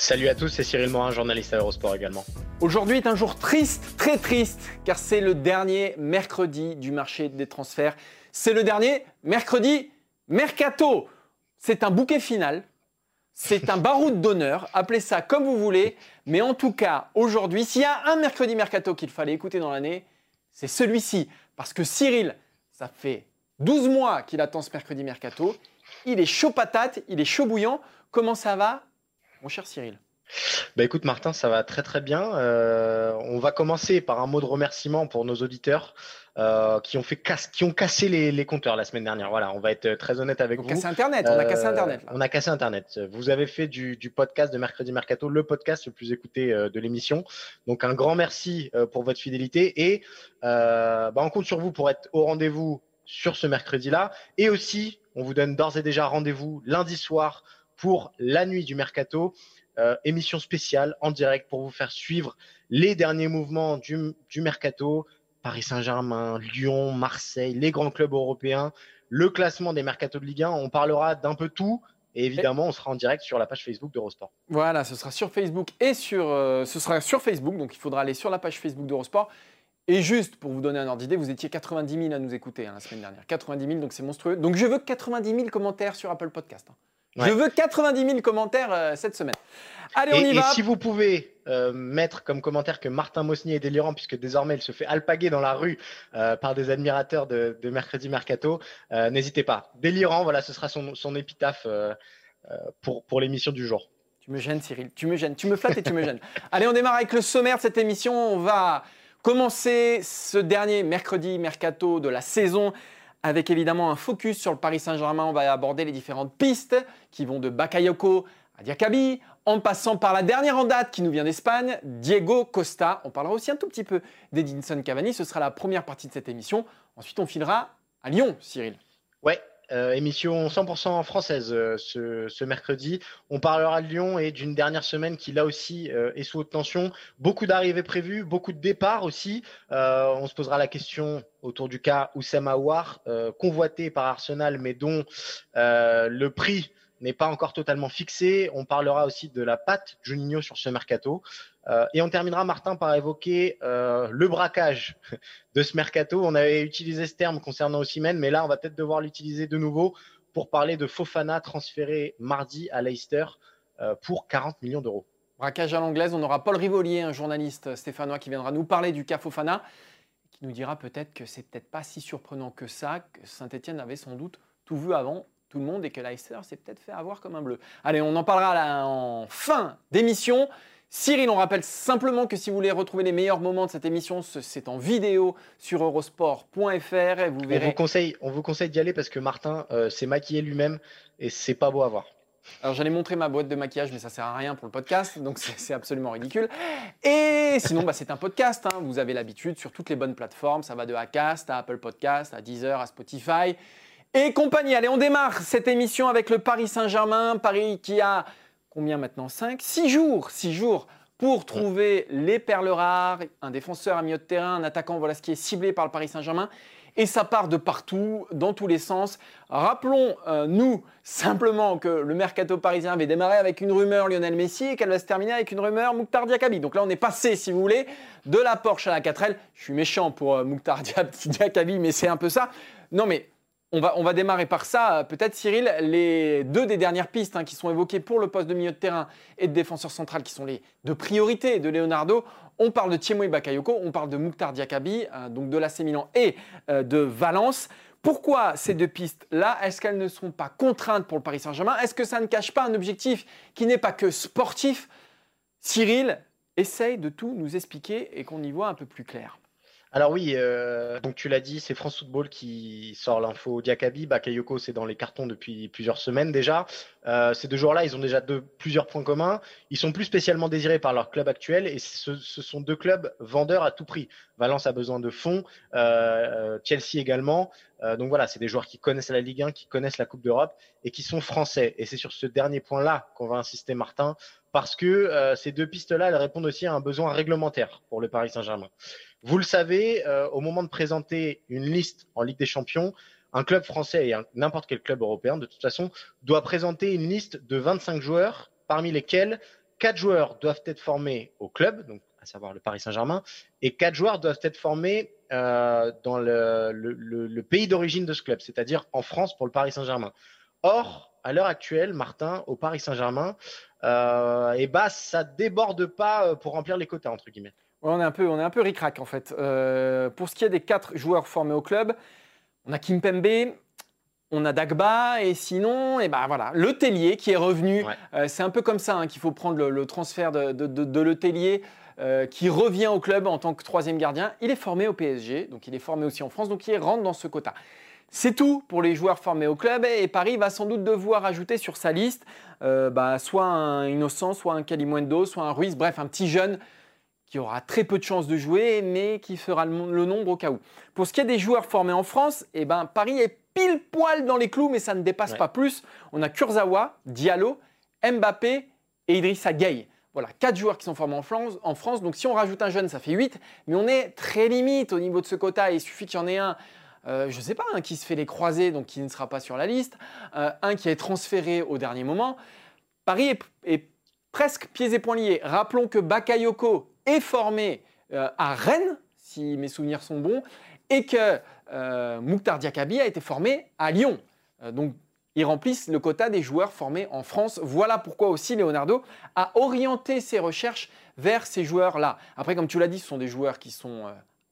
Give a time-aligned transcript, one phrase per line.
[0.00, 2.24] Salut à tous, c'est Cyril Morin, journaliste à Eurosport également.
[2.62, 7.46] Aujourd'hui est un jour triste, très triste, car c'est le dernier mercredi du marché des
[7.46, 7.94] transferts.
[8.32, 9.90] C'est le dernier mercredi
[10.26, 11.06] mercato.
[11.58, 12.64] C'est un bouquet final,
[13.34, 17.82] c'est un baroud d'honneur, appelez ça comme vous voulez, mais en tout cas, aujourd'hui, s'il
[17.82, 20.06] y a un mercredi mercato qu'il fallait écouter dans l'année,
[20.50, 21.28] c'est celui-ci.
[21.56, 22.36] Parce que Cyril,
[22.72, 23.26] ça fait
[23.58, 25.54] 12 mois qu'il attend ce mercredi mercato.
[26.06, 27.82] Il est chaud patate, il est chaud bouillant.
[28.10, 28.82] Comment ça va,
[29.42, 29.98] mon cher Cyril
[30.76, 32.36] bah écoute Martin, ça va très très bien.
[32.36, 35.94] Euh, on va commencer par un mot de remerciement pour nos auditeurs
[36.38, 39.30] euh, qui ont fait casse, qui ont cassé les, compteurs la semaine dernière.
[39.30, 40.68] Voilà, on va être très honnête avec on vous.
[40.68, 42.04] Cassé Internet, on a cassé Euh, Internet.
[42.04, 42.12] là.
[42.14, 43.00] On a cassé Internet.
[43.10, 46.80] Vous avez fait du, du podcast de Mercredi Mercato, le podcast le plus écouté de
[46.80, 47.24] l'émission.
[47.66, 50.04] Donc un grand merci pour votre fidélité et
[50.42, 54.12] bah, on compte sur vous pour être au rendez-vous sur ce mercredi-là.
[54.38, 57.42] Et aussi, on vous donne d'ores et déjà rendez-vous lundi soir
[57.80, 59.34] pour la nuit du mercato.
[59.78, 62.36] Euh, émission spéciale en direct pour vous faire suivre
[62.68, 65.06] les derniers mouvements du, mercato.
[65.42, 68.72] Paris Saint-Germain, Lyon, Marseille, les grands clubs européens,
[69.08, 70.50] le classement des mercatos de Ligue 1.
[70.50, 71.82] On parlera d'un peu tout.
[72.14, 74.32] Et évidemment, on sera en direct sur la page Facebook d'Eurosport.
[74.48, 78.00] Voilà, ce sera sur Facebook et sur, euh, ce sera sur Facebook, donc il faudra
[78.00, 79.30] aller sur la page Facebook d'Eurosport.
[79.86, 82.66] Et juste pour vous donner un ordre d'idée, vous étiez 90 000 à nous écouter
[82.66, 83.24] hein, la semaine dernière.
[83.26, 84.36] 90 000, donc c'est monstrueux.
[84.36, 86.66] Donc je veux 90 000 commentaires sur Apple Podcast.
[86.68, 86.74] hein.
[87.16, 89.34] Je veux 90 000 commentaires euh, cette semaine.
[89.94, 90.42] Allez, on Et, y et va.
[90.42, 94.62] si vous pouvez euh, mettre comme commentaire que Martin Mosnier est délirant, puisque désormais il
[94.62, 95.78] se fait alpaguer dans la rue
[96.14, 98.60] euh, par des admirateurs de, de Mercredi Mercato,
[98.92, 99.72] n'hésitez pas.
[99.76, 101.66] Délirant, voilà, ce sera son, son épitaphe
[102.82, 103.90] pour, pour l'émission du jour.
[104.20, 104.90] Tu me gênes, Cyril.
[104.94, 105.34] Tu me gênes.
[105.34, 106.20] Tu me flattes et tu me gênes.
[106.52, 108.14] Allez, on démarre avec le sommaire de cette émission.
[108.14, 108.84] On va
[109.22, 112.72] commencer ce dernier mercredi mercato de la saison
[113.22, 115.24] avec évidemment un focus sur le Paris Saint-Germain.
[115.24, 116.76] On va aborder les différentes pistes
[117.10, 118.26] qui vont de Bakayoko
[118.58, 123.00] à Diakabi, en passant par la dernière en date qui nous vient d'Espagne, Diego Costa.
[123.04, 125.14] On parlera aussi un tout petit peu d'Edinson Cavani.
[125.14, 126.66] Ce sera la première partie de cette émission.
[126.96, 127.70] Ensuite, on filera
[128.02, 128.76] à Lyon, Cyril.
[129.22, 129.40] Ouais,
[129.72, 133.00] euh, émission 100% française euh, ce, mercredi.
[133.28, 136.50] On parlera de Lyon et d'une dernière semaine qui là aussi euh, est sous haute
[136.50, 136.90] tension.
[137.18, 139.42] Beaucoup d'arrivées prévues, beaucoup de départs aussi.
[139.70, 143.00] On se posera la question autour du cas Oussama Aouar,
[143.38, 145.04] convoité par Arsenal, mais dont
[145.54, 148.50] le prix n'est pas encore totalement fixé.
[148.54, 151.22] On parlera aussi de la patte Juninho sur ce mercato.
[151.68, 154.96] Euh, et on terminera, Martin, par évoquer euh, le braquage
[155.54, 156.24] de ce mercato.
[156.24, 159.58] On avait utilisé ce terme concernant Osimhen, mais là, on va peut-être devoir l'utiliser de
[159.58, 159.94] nouveau
[160.32, 163.26] pour parler de Fofana transféré mardi à Leicester
[163.80, 165.06] euh, pour 40 millions d'euros.
[165.38, 169.06] Braquage à l'anglaise, on aura Paul Rivolier, un journaliste stéphanois qui viendra nous parler du
[169.06, 169.64] cas Fofana,
[170.30, 173.96] qui nous dira peut-être que c'est peut-être pas si surprenant que ça, que Saint-Etienne avait
[173.96, 177.20] sans doute tout vu avant tout le monde et que Leicester s'est peut-être fait avoir
[177.20, 177.58] comme un bleu.
[177.84, 180.48] Allez, on en parlera là en fin d'émission.
[180.92, 184.22] Cyril, on rappelle simplement que si vous voulez retrouver les meilleurs moments de cette émission,
[184.22, 187.66] ce- c'est en vidéo sur eurosport.fr et vous On verrez.
[187.66, 190.78] vous conseille, on vous conseille d'y aller parce que Martin euh, s'est maquillé lui-même
[191.18, 192.06] et c'est pas beau à voir.
[192.62, 195.18] Alors j'allais montrer ma boîte de maquillage, mais ça sert à rien pour le podcast,
[195.18, 196.48] donc c'est c'est absolument ridicule.
[197.04, 198.64] Et sinon, bah, c'est un podcast.
[198.66, 198.78] hein.
[198.80, 200.62] Vous avez l'habitude sur toutes les bonnes plateformes.
[200.62, 203.54] Ça va de Acast à Apple Podcast, à Deezer, à Spotify
[204.14, 204.74] et compagnie.
[204.74, 207.36] Allez, on démarre cette émission avec le Paris Saint-Germain.
[207.36, 208.24] Paris qui a
[208.68, 209.28] combien maintenant?
[209.28, 210.86] 5 6 jours 6 jours
[211.18, 215.20] pour trouver les perles rares, un défenseur à milieu de terrain, un attaquant, voilà ce
[215.20, 216.48] qui est ciblé par le Paris Saint-Germain.
[216.96, 219.18] Et ça part de partout, dans tous les sens.
[219.48, 224.76] Rappelons, euh, simplement que le mercato parisien avait démarré avec une rumeur Lionel Messi et
[224.76, 226.58] qu'elle va se terminer avec une rumeur Mouktar Diakabi.
[226.58, 227.86] Donc là, on est passé, si vous voulez,
[228.26, 229.36] de la Porsche à la 4L.
[229.54, 230.82] Je suis méchant pour euh, Mouktar
[231.26, 232.50] Diakabi, mais c'est un peu ça.
[232.92, 233.29] Non, mais
[233.72, 235.04] on va, démarrer par ça.
[235.08, 238.54] Peut-être, Cyril, les deux des dernières pistes hein, qui sont évoquées pour le poste de
[238.54, 239.06] milieu de terrain
[239.38, 242.24] et de défenseur central, qui sont les deux priorités de Leonardo.
[242.58, 245.80] On parle de Thiemo Bakayoko, on parle de Mouktar Diakabi, euh, donc de l'AC
[246.14, 246.36] et
[246.68, 247.68] euh, de Valence.
[248.02, 249.58] Pourquoi ces deux pistes-là?
[249.62, 251.76] Est-ce qu'elles ne seront pas contraintes pour le Paris Saint-Germain?
[251.78, 253.24] Est-ce que ça ne cache pas un objectif
[253.54, 254.88] qui n'est pas que sportif?
[255.60, 256.18] Cyril,
[256.56, 259.38] essaye de tout nous expliquer et qu'on y voit un peu plus clair.
[259.92, 264.06] Alors oui, euh, donc tu l'as dit, c'est France Football qui sort l'info Diakabi.
[264.06, 266.66] Bakayoko, c'est dans les cartons depuis plusieurs semaines déjà.
[267.08, 268.22] Euh, ces deux joueurs-là, ils ont déjà
[268.58, 269.40] plusieurs points communs.
[269.70, 273.64] Ils sont plus spécialement désirés par leur club actuel et ce, sont deux clubs vendeurs
[273.64, 274.08] à tout prix.
[274.38, 275.42] Valence a besoin de fonds,
[275.74, 277.50] euh, Chelsea également.
[277.98, 280.54] donc voilà, c'est des joueurs qui connaissent la Ligue 1, qui connaissent la Coupe d'Europe
[280.84, 281.74] et qui sont français.
[281.78, 284.16] Et c'est sur ce dernier point-là qu'on va insister, Martin,
[284.52, 288.30] parce que ces deux pistes-là, elles répondent aussi à un besoin réglementaire pour le Paris
[288.30, 288.68] Saint-Germain.
[289.22, 292.94] Vous le savez, euh, au moment de présenter une liste en Ligue des Champions,
[293.32, 295.90] un club français et n'importe quel club européen, de toute façon,
[296.22, 299.40] doit présenter une liste de 25 joueurs, parmi lesquels
[299.78, 303.22] 4 joueurs doivent être formés au club, donc à savoir le Paris Saint-Germain,
[303.62, 308.84] et 4 joueurs doivent être formés euh, dans le, pays d'origine de ce club, c'est-à-dire
[308.92, 310.12] en France pour le Paris Saint-Germain.
[310.62, 313.36] Or, à l'heure actuelle, Martin, au Paris Saint-Germain,
[313.84, 318.10] euh, et bah, ça déborde pas pour remplir les quotas, entre guillemets on est un
[318.10, 319.34] peu, on est un peu ric-rac en fait.
[319.38, 321.94] Euh, pour ce qui est des quatre joueurs formés au club,
[322.66, 323.54] on a Kimpembe,
[324.30, 327.84] on a Dagba et sinon, et ben voilà, le Tellier qui est revenu.
[328.14, 331.18] Euh, c'est un peu comme ça hein, qu'il faut prendre le, transfert de, de, Le
[331.18, 331.62] Tellier.
[331.98, 334.32] Euh, qui revient au club en tant que troisième gardien.
[334.40, 337.02] Il est formé au PSG, donc il est formé aussi en France, donc il rentre
[337.02, 337.52] dans ce quota.
[338.10, 341.58] C'est tout pour les joueurs formés au club et Paris va sans doute devoir ajouter
[341.58, 342.26] sur sa liste
[342.60, 346.58] bah, soit un Innocent, soit un Calimundo, soit un Ruiz, bref, un petit jeune
[347.30, 350.50] qui aura très peu de chances de jouer, mais qui fera le, nombre au cas
[350.50, 350.58] où.
[350.94, 354.26] Pour ce qui est des joueurs formés en France, eh ben, Paris est pile poil
[354.26, 355.84] dans les clous, mais ça ne dépasse pas plus.
[356.12, 357.60] On a Kurzawa, Diallo,
[358.04, 358.68] Mbappé
[359.06, 359.86] et Idrissa Gueye.
[360.12, 362.02] Voilà, quatre joueurs qui sont formés en France, en France.
[362.02, 363.38] Donc si on rajoute un jeune, ça fait 8.
[363.68, 365.70] Mais on est très limite au niveau de ce quota.
[365.70, 366.56] Il suffit qu'il y en ait un,
[367.06, 369.28] euh, je ne sais pas, un qui se fait les croisés, donc qui ne sera
[369.28, 369.96] pas sur la liste.
[370.36, 372.36] Euh, un qui est transféré au dernier moment.
[373.04, 373.88] Paris est,
[374.32, 375.40] presque pieds et poings liés.
[375.42, 377.82] Rappelons que Bakayoko est formé
[378.12, 380.42] euh, à Rennes, si mes souvenirs sont bons,
[380.88, 381.40] et que
[382.20, 384.18] Mouktar Diakabi a été formé à Lyon.
[384.72, 384.94] Donc,
[385.36, 387.60] ils remplissent le quota des joueurs formés en France.
[387.62, 389.02] Voilà pourquoi aussi Leonardo
[389.36, 392.18] a orienté ses recherches vers ces joueurs-là.
[392.36, 394.06] Après, comme tu l'as dit, ce sont des joueurs qui sont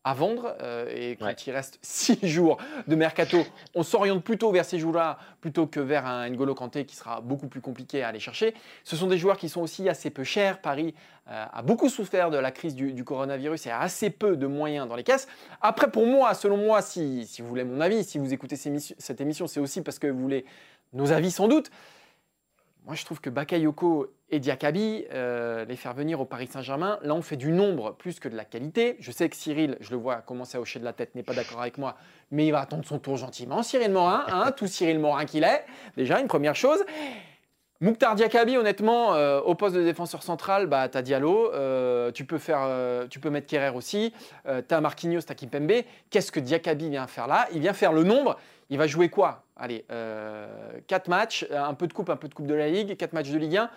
[0.08, 0.56] à vendre.
[0.62, 2.56] Euh, et quand il reste six jours
[2.86, 3.38] de mercato,
[3.74, 7.48] on s'oriente plutôt vers ces joueurs-là plutôt que vers un N'Golo Kanté qui sera beaucoup
[7.48, 8.54] plus compliqué à aller chercher.
[8.84, 10.60] Ce sont des joueurs qui sont aussi assez peu chers.
[10.60, 10.94] Paris
[11.28, 14.88] euh, a beaucoup souffert de la crise du, coronavirus et a assez peu de moyens
[14.88, 15.28] dans les caisses.
[15.60, 19.20] Après, pour moi, selon moi, si, si vous voulez mon avis, si vous écoutez cette
[19.20, 20.46] émission, c'est aussi parce que vous voulez
[20.94, 21.70] nos avis sans doute.
[22.88, 27.14] Moi, je trouve que Bakayoko et Diakabi, euh, les faire venir au Paris Saint-Germain, là,
[27.14, 28.96] on fait du nombre plus que de la qualité.
[28.98, 31.34] Je sais que Cyril, je le vois commencer à hocher de la tête, n'est pas
[31.34, 31.96] d'accord avec moi,
[32.30, 33.62] mais il va attendre son tour gentiment.
[33.62, 35.66] Cyril Morin, hein, tout Cyril Morin qu'il est,
[35.98, 36.82] déjà, une première chose.
[37.82, 42.24] Mouktar Diakabi, honnêtement, euh, au poste de défenseur central, bah, tu as Diallo, euh, tu,
[42.24, 42.66] peux faire,
[43.10, 44.14] tu peux mettre Kerrer aussi,
[44.46, 45.84] tu as Marquinhos, tu as Kimpembe.
[46.08, 47.48] Qu'est-ce que Diakabi vient faire là?
[47.52, 48.38] Il vient faire le nombre.
[48.70, 49.44] Il va jouer quoi?
[49.56, 52.96] Allez, 4 euh, matchs, un peu de coupe, un peu de coupe de la Ligue,
[52.96, 53.70] 4 matchs de Ligue 1.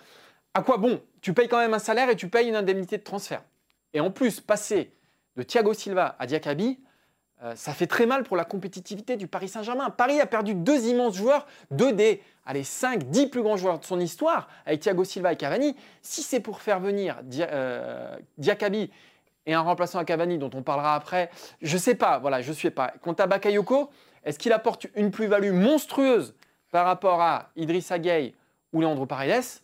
[0.54, 3.02] À quoi bon Tu payes quand même un salaire et tu payes une indemnité de
[3.02, 3.42] transfert.
[3.94, 4.92] Et en plus, passer
[5.36, 6.78] de Thiago Silva à Diakabi,
[7.42, 9.90] euh, ça fait très mal pour la compétitivité du Paris Saint-Germain.
[9.90, 13.84] Paris a perdu deux immenses joueurs, deux des allez, 5, 10 plus grands joueurs de
[13.84, 15.74] son histoire, avec Thiago Silva et Cavani.
[16.02, 18.90] Si c'est pour faire venir euh, Diakabi
[19.46, 21.30] et un remplaçant à Cavani dont on parlera après,
[21.60, 22.92] je sais pas, voilà, je suis pas.
[23.02, 23.90] Quant à Bakayoko,
[24.24, 26.34] est-ce qu'il apporte une plus-value monstrueuse
[26.70, 28.34] par rapport à Idrissa Gueye
[28.72, 29.62] ou Leandro Paredes?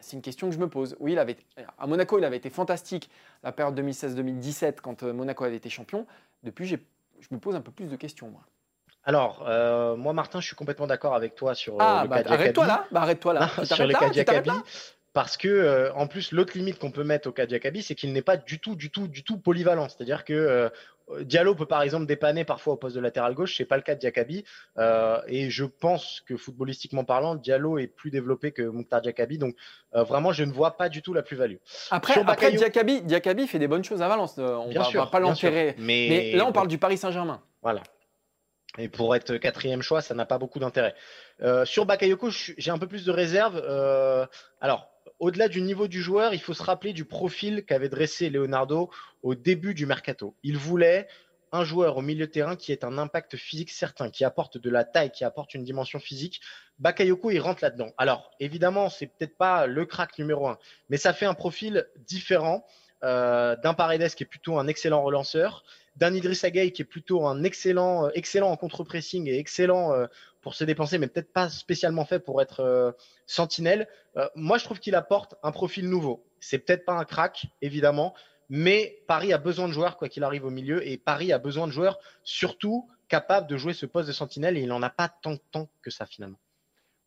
[0.00, 0.96] C'est une question que je me pose.
[1.00, 1.36] Oui, il avait,
[1.78, 3.10] à Monaco, il avait été fantastique
[3.42, 6.06] la période 2016-2017 quand euh, Monaco avait été champion.
[6.42, 6.76] Depuis, je
[7.30, 8.42] me pose un peu plus de questions, moi.
[9.04, 12.22] Alors, euh, moi, Martin, je suis complètement d'accord avec toi sur euh, ah, le bah,
[12.22, 13.48] cas arrête-toi là, bah, arrête-toi là.
[13.64, 14.50] sur le cas Diakabi,
[15.12, 18.22] parce que en plus, l'autre limite qu'on peut mettre au cas Diakabi, c'est qu'il n'est
[18.22, 19.88] pas du tout, du tout, du tout polyvalent.
[19.88, 20.70] C'est-à-dire que
[21.20, 23.94] Diallo peut par exemple dépanner parfois au poste de latéral gauche, c'est pas le cas
[23.94, 24.44] de Diakabi.
[24.78, 29.38] Euh, et je pense que footballistiquement parlant, Diallo est plus développé que Mouktar Diakabi.
[29.38, 29.54] Donc
[29.94, 31.56] euh, vraiment, je ne vois pas du tout la plus-value.
[31.90, 34.36] Après, après Diakabi, fait des bonnes choses à Valence.
[34.38, 35.76] Euh, on ne va pas l'enterrer.
[35.78, 36.32] Mais...
[36.32, 37.40] là, on parle du Paris Saint-Germain.
[37.62, 37.82] Voilà.
[38.78, 40.94] Et pour être quatrième choix, ça n'a pas beaucoup d'intérêt.
[41.64, 43.56] sur Bakayoko, j'ai un peu plus de réserve.
[44.60, 48.90] alors, au-delà du niveau du joueur, il faut se rappeler du profil qu'avait dressé Leonardo
[49.22, 50.34] au début du mercato.
[50.42, 51.08] Il voulait
[51.52, 54.70] un joueur au milieu de terrain qui ait un impact physique certain, qui apporte de
[54.70, 56.40] la taille, qui apporte une dimension physique.
[56.78, 57.92] Bakayoko, il rentre là-dedans.
[57.96, 60.58] Alors, évidemment, c'est peut-être pas le crack numéro un,
[60.90, 62.66] mais ça fait un profil différent
[63.04, 65.64] euh, d'un Paredes qui est plutôt un excellent relanceur,
[65.96, 70.06] d'un Idriss Gueye qui est plutôt un excellent, euh, en contre-pressing et excellent euh,
[70.46, 72.94] pour se dépenser, mais peut-être pas spécialement fait pour être
[73.26, 73.88] sentinelle.
[74.36, 76.24] moi, je trouve qu'il apporte un profil nouveau.
[76.38, 78.14] C'est peut-être pas un crack, évidemment,
[78.48, 81.66] Mais Paris a besoin de joueurs, quoi qu'il arrive au milieu, et Paris a besoin
[81.66, 85.08] de joueurs surtout capables de jouer ce poste de sentinelle, et il n'en a pas
[85.08, 86.38] tant, tant que ça finalement.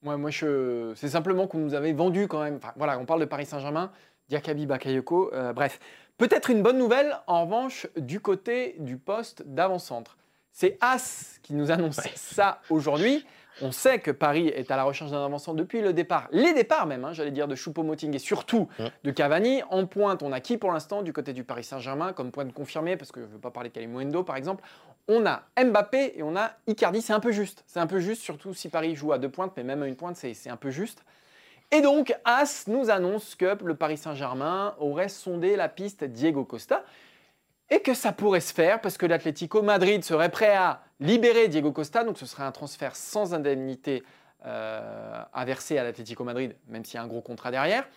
[0.01, 0.91] Moi je...
[0.95, 2.59] c'est simplement qu'on nous avait vendu quand même.
[2.75, 3.89] voilà, on parle de Paris Saint-Germain,
[4.27, 5.79] Diakabi Bakayoko, euh, bref.
[6.17, 10.17] Peut-être une bonne nouvelle, en revanche, du côté du poste d'avant-centre.
[10.51, 13.25] C'est As qui nous annonce ça aujourd'hui.
[13.61, 16.85] On sait que Paris est à la recherche d'un avancement depuis le départ, les départs
[16.85, 18.69] même, hein, j'allais dire, de Choupo-Moting et surtout
[19.03, 19.63] de Cavani.
[19.69, 22.95] En pointe, on a qui pour l'instant du côté du Paris Saint-Germain comme pointe confirmée,
[22.95, 24.63] parce que je ne veux pas parler de Kalimundo par exemple.
[25.07, 27.63] On a Mbappé et on a Icardi, c'est un peu juste.
[27.67, 29.95] C'est un peu juste, surtout si Paris joue à deux pointes, mais même à une
[29.95, 31.03] pointe, c'est un peu juste.
[31.71, 36.83] Et donc, As nous annonce que le Paris Saint-Germain aurait sondé la piste Diego Costa
[37.69, 41.71] et que ça pourrait se faire parce que l'Atlético Madrid serait prêt à libérer Diego
[41.71, 44.03] Costa, donc ce serait un transfert sans indemnité
[44.45, 47.87] euh, à verser à l'Atlético Madrid, même s'il y a un gros contrat derrière.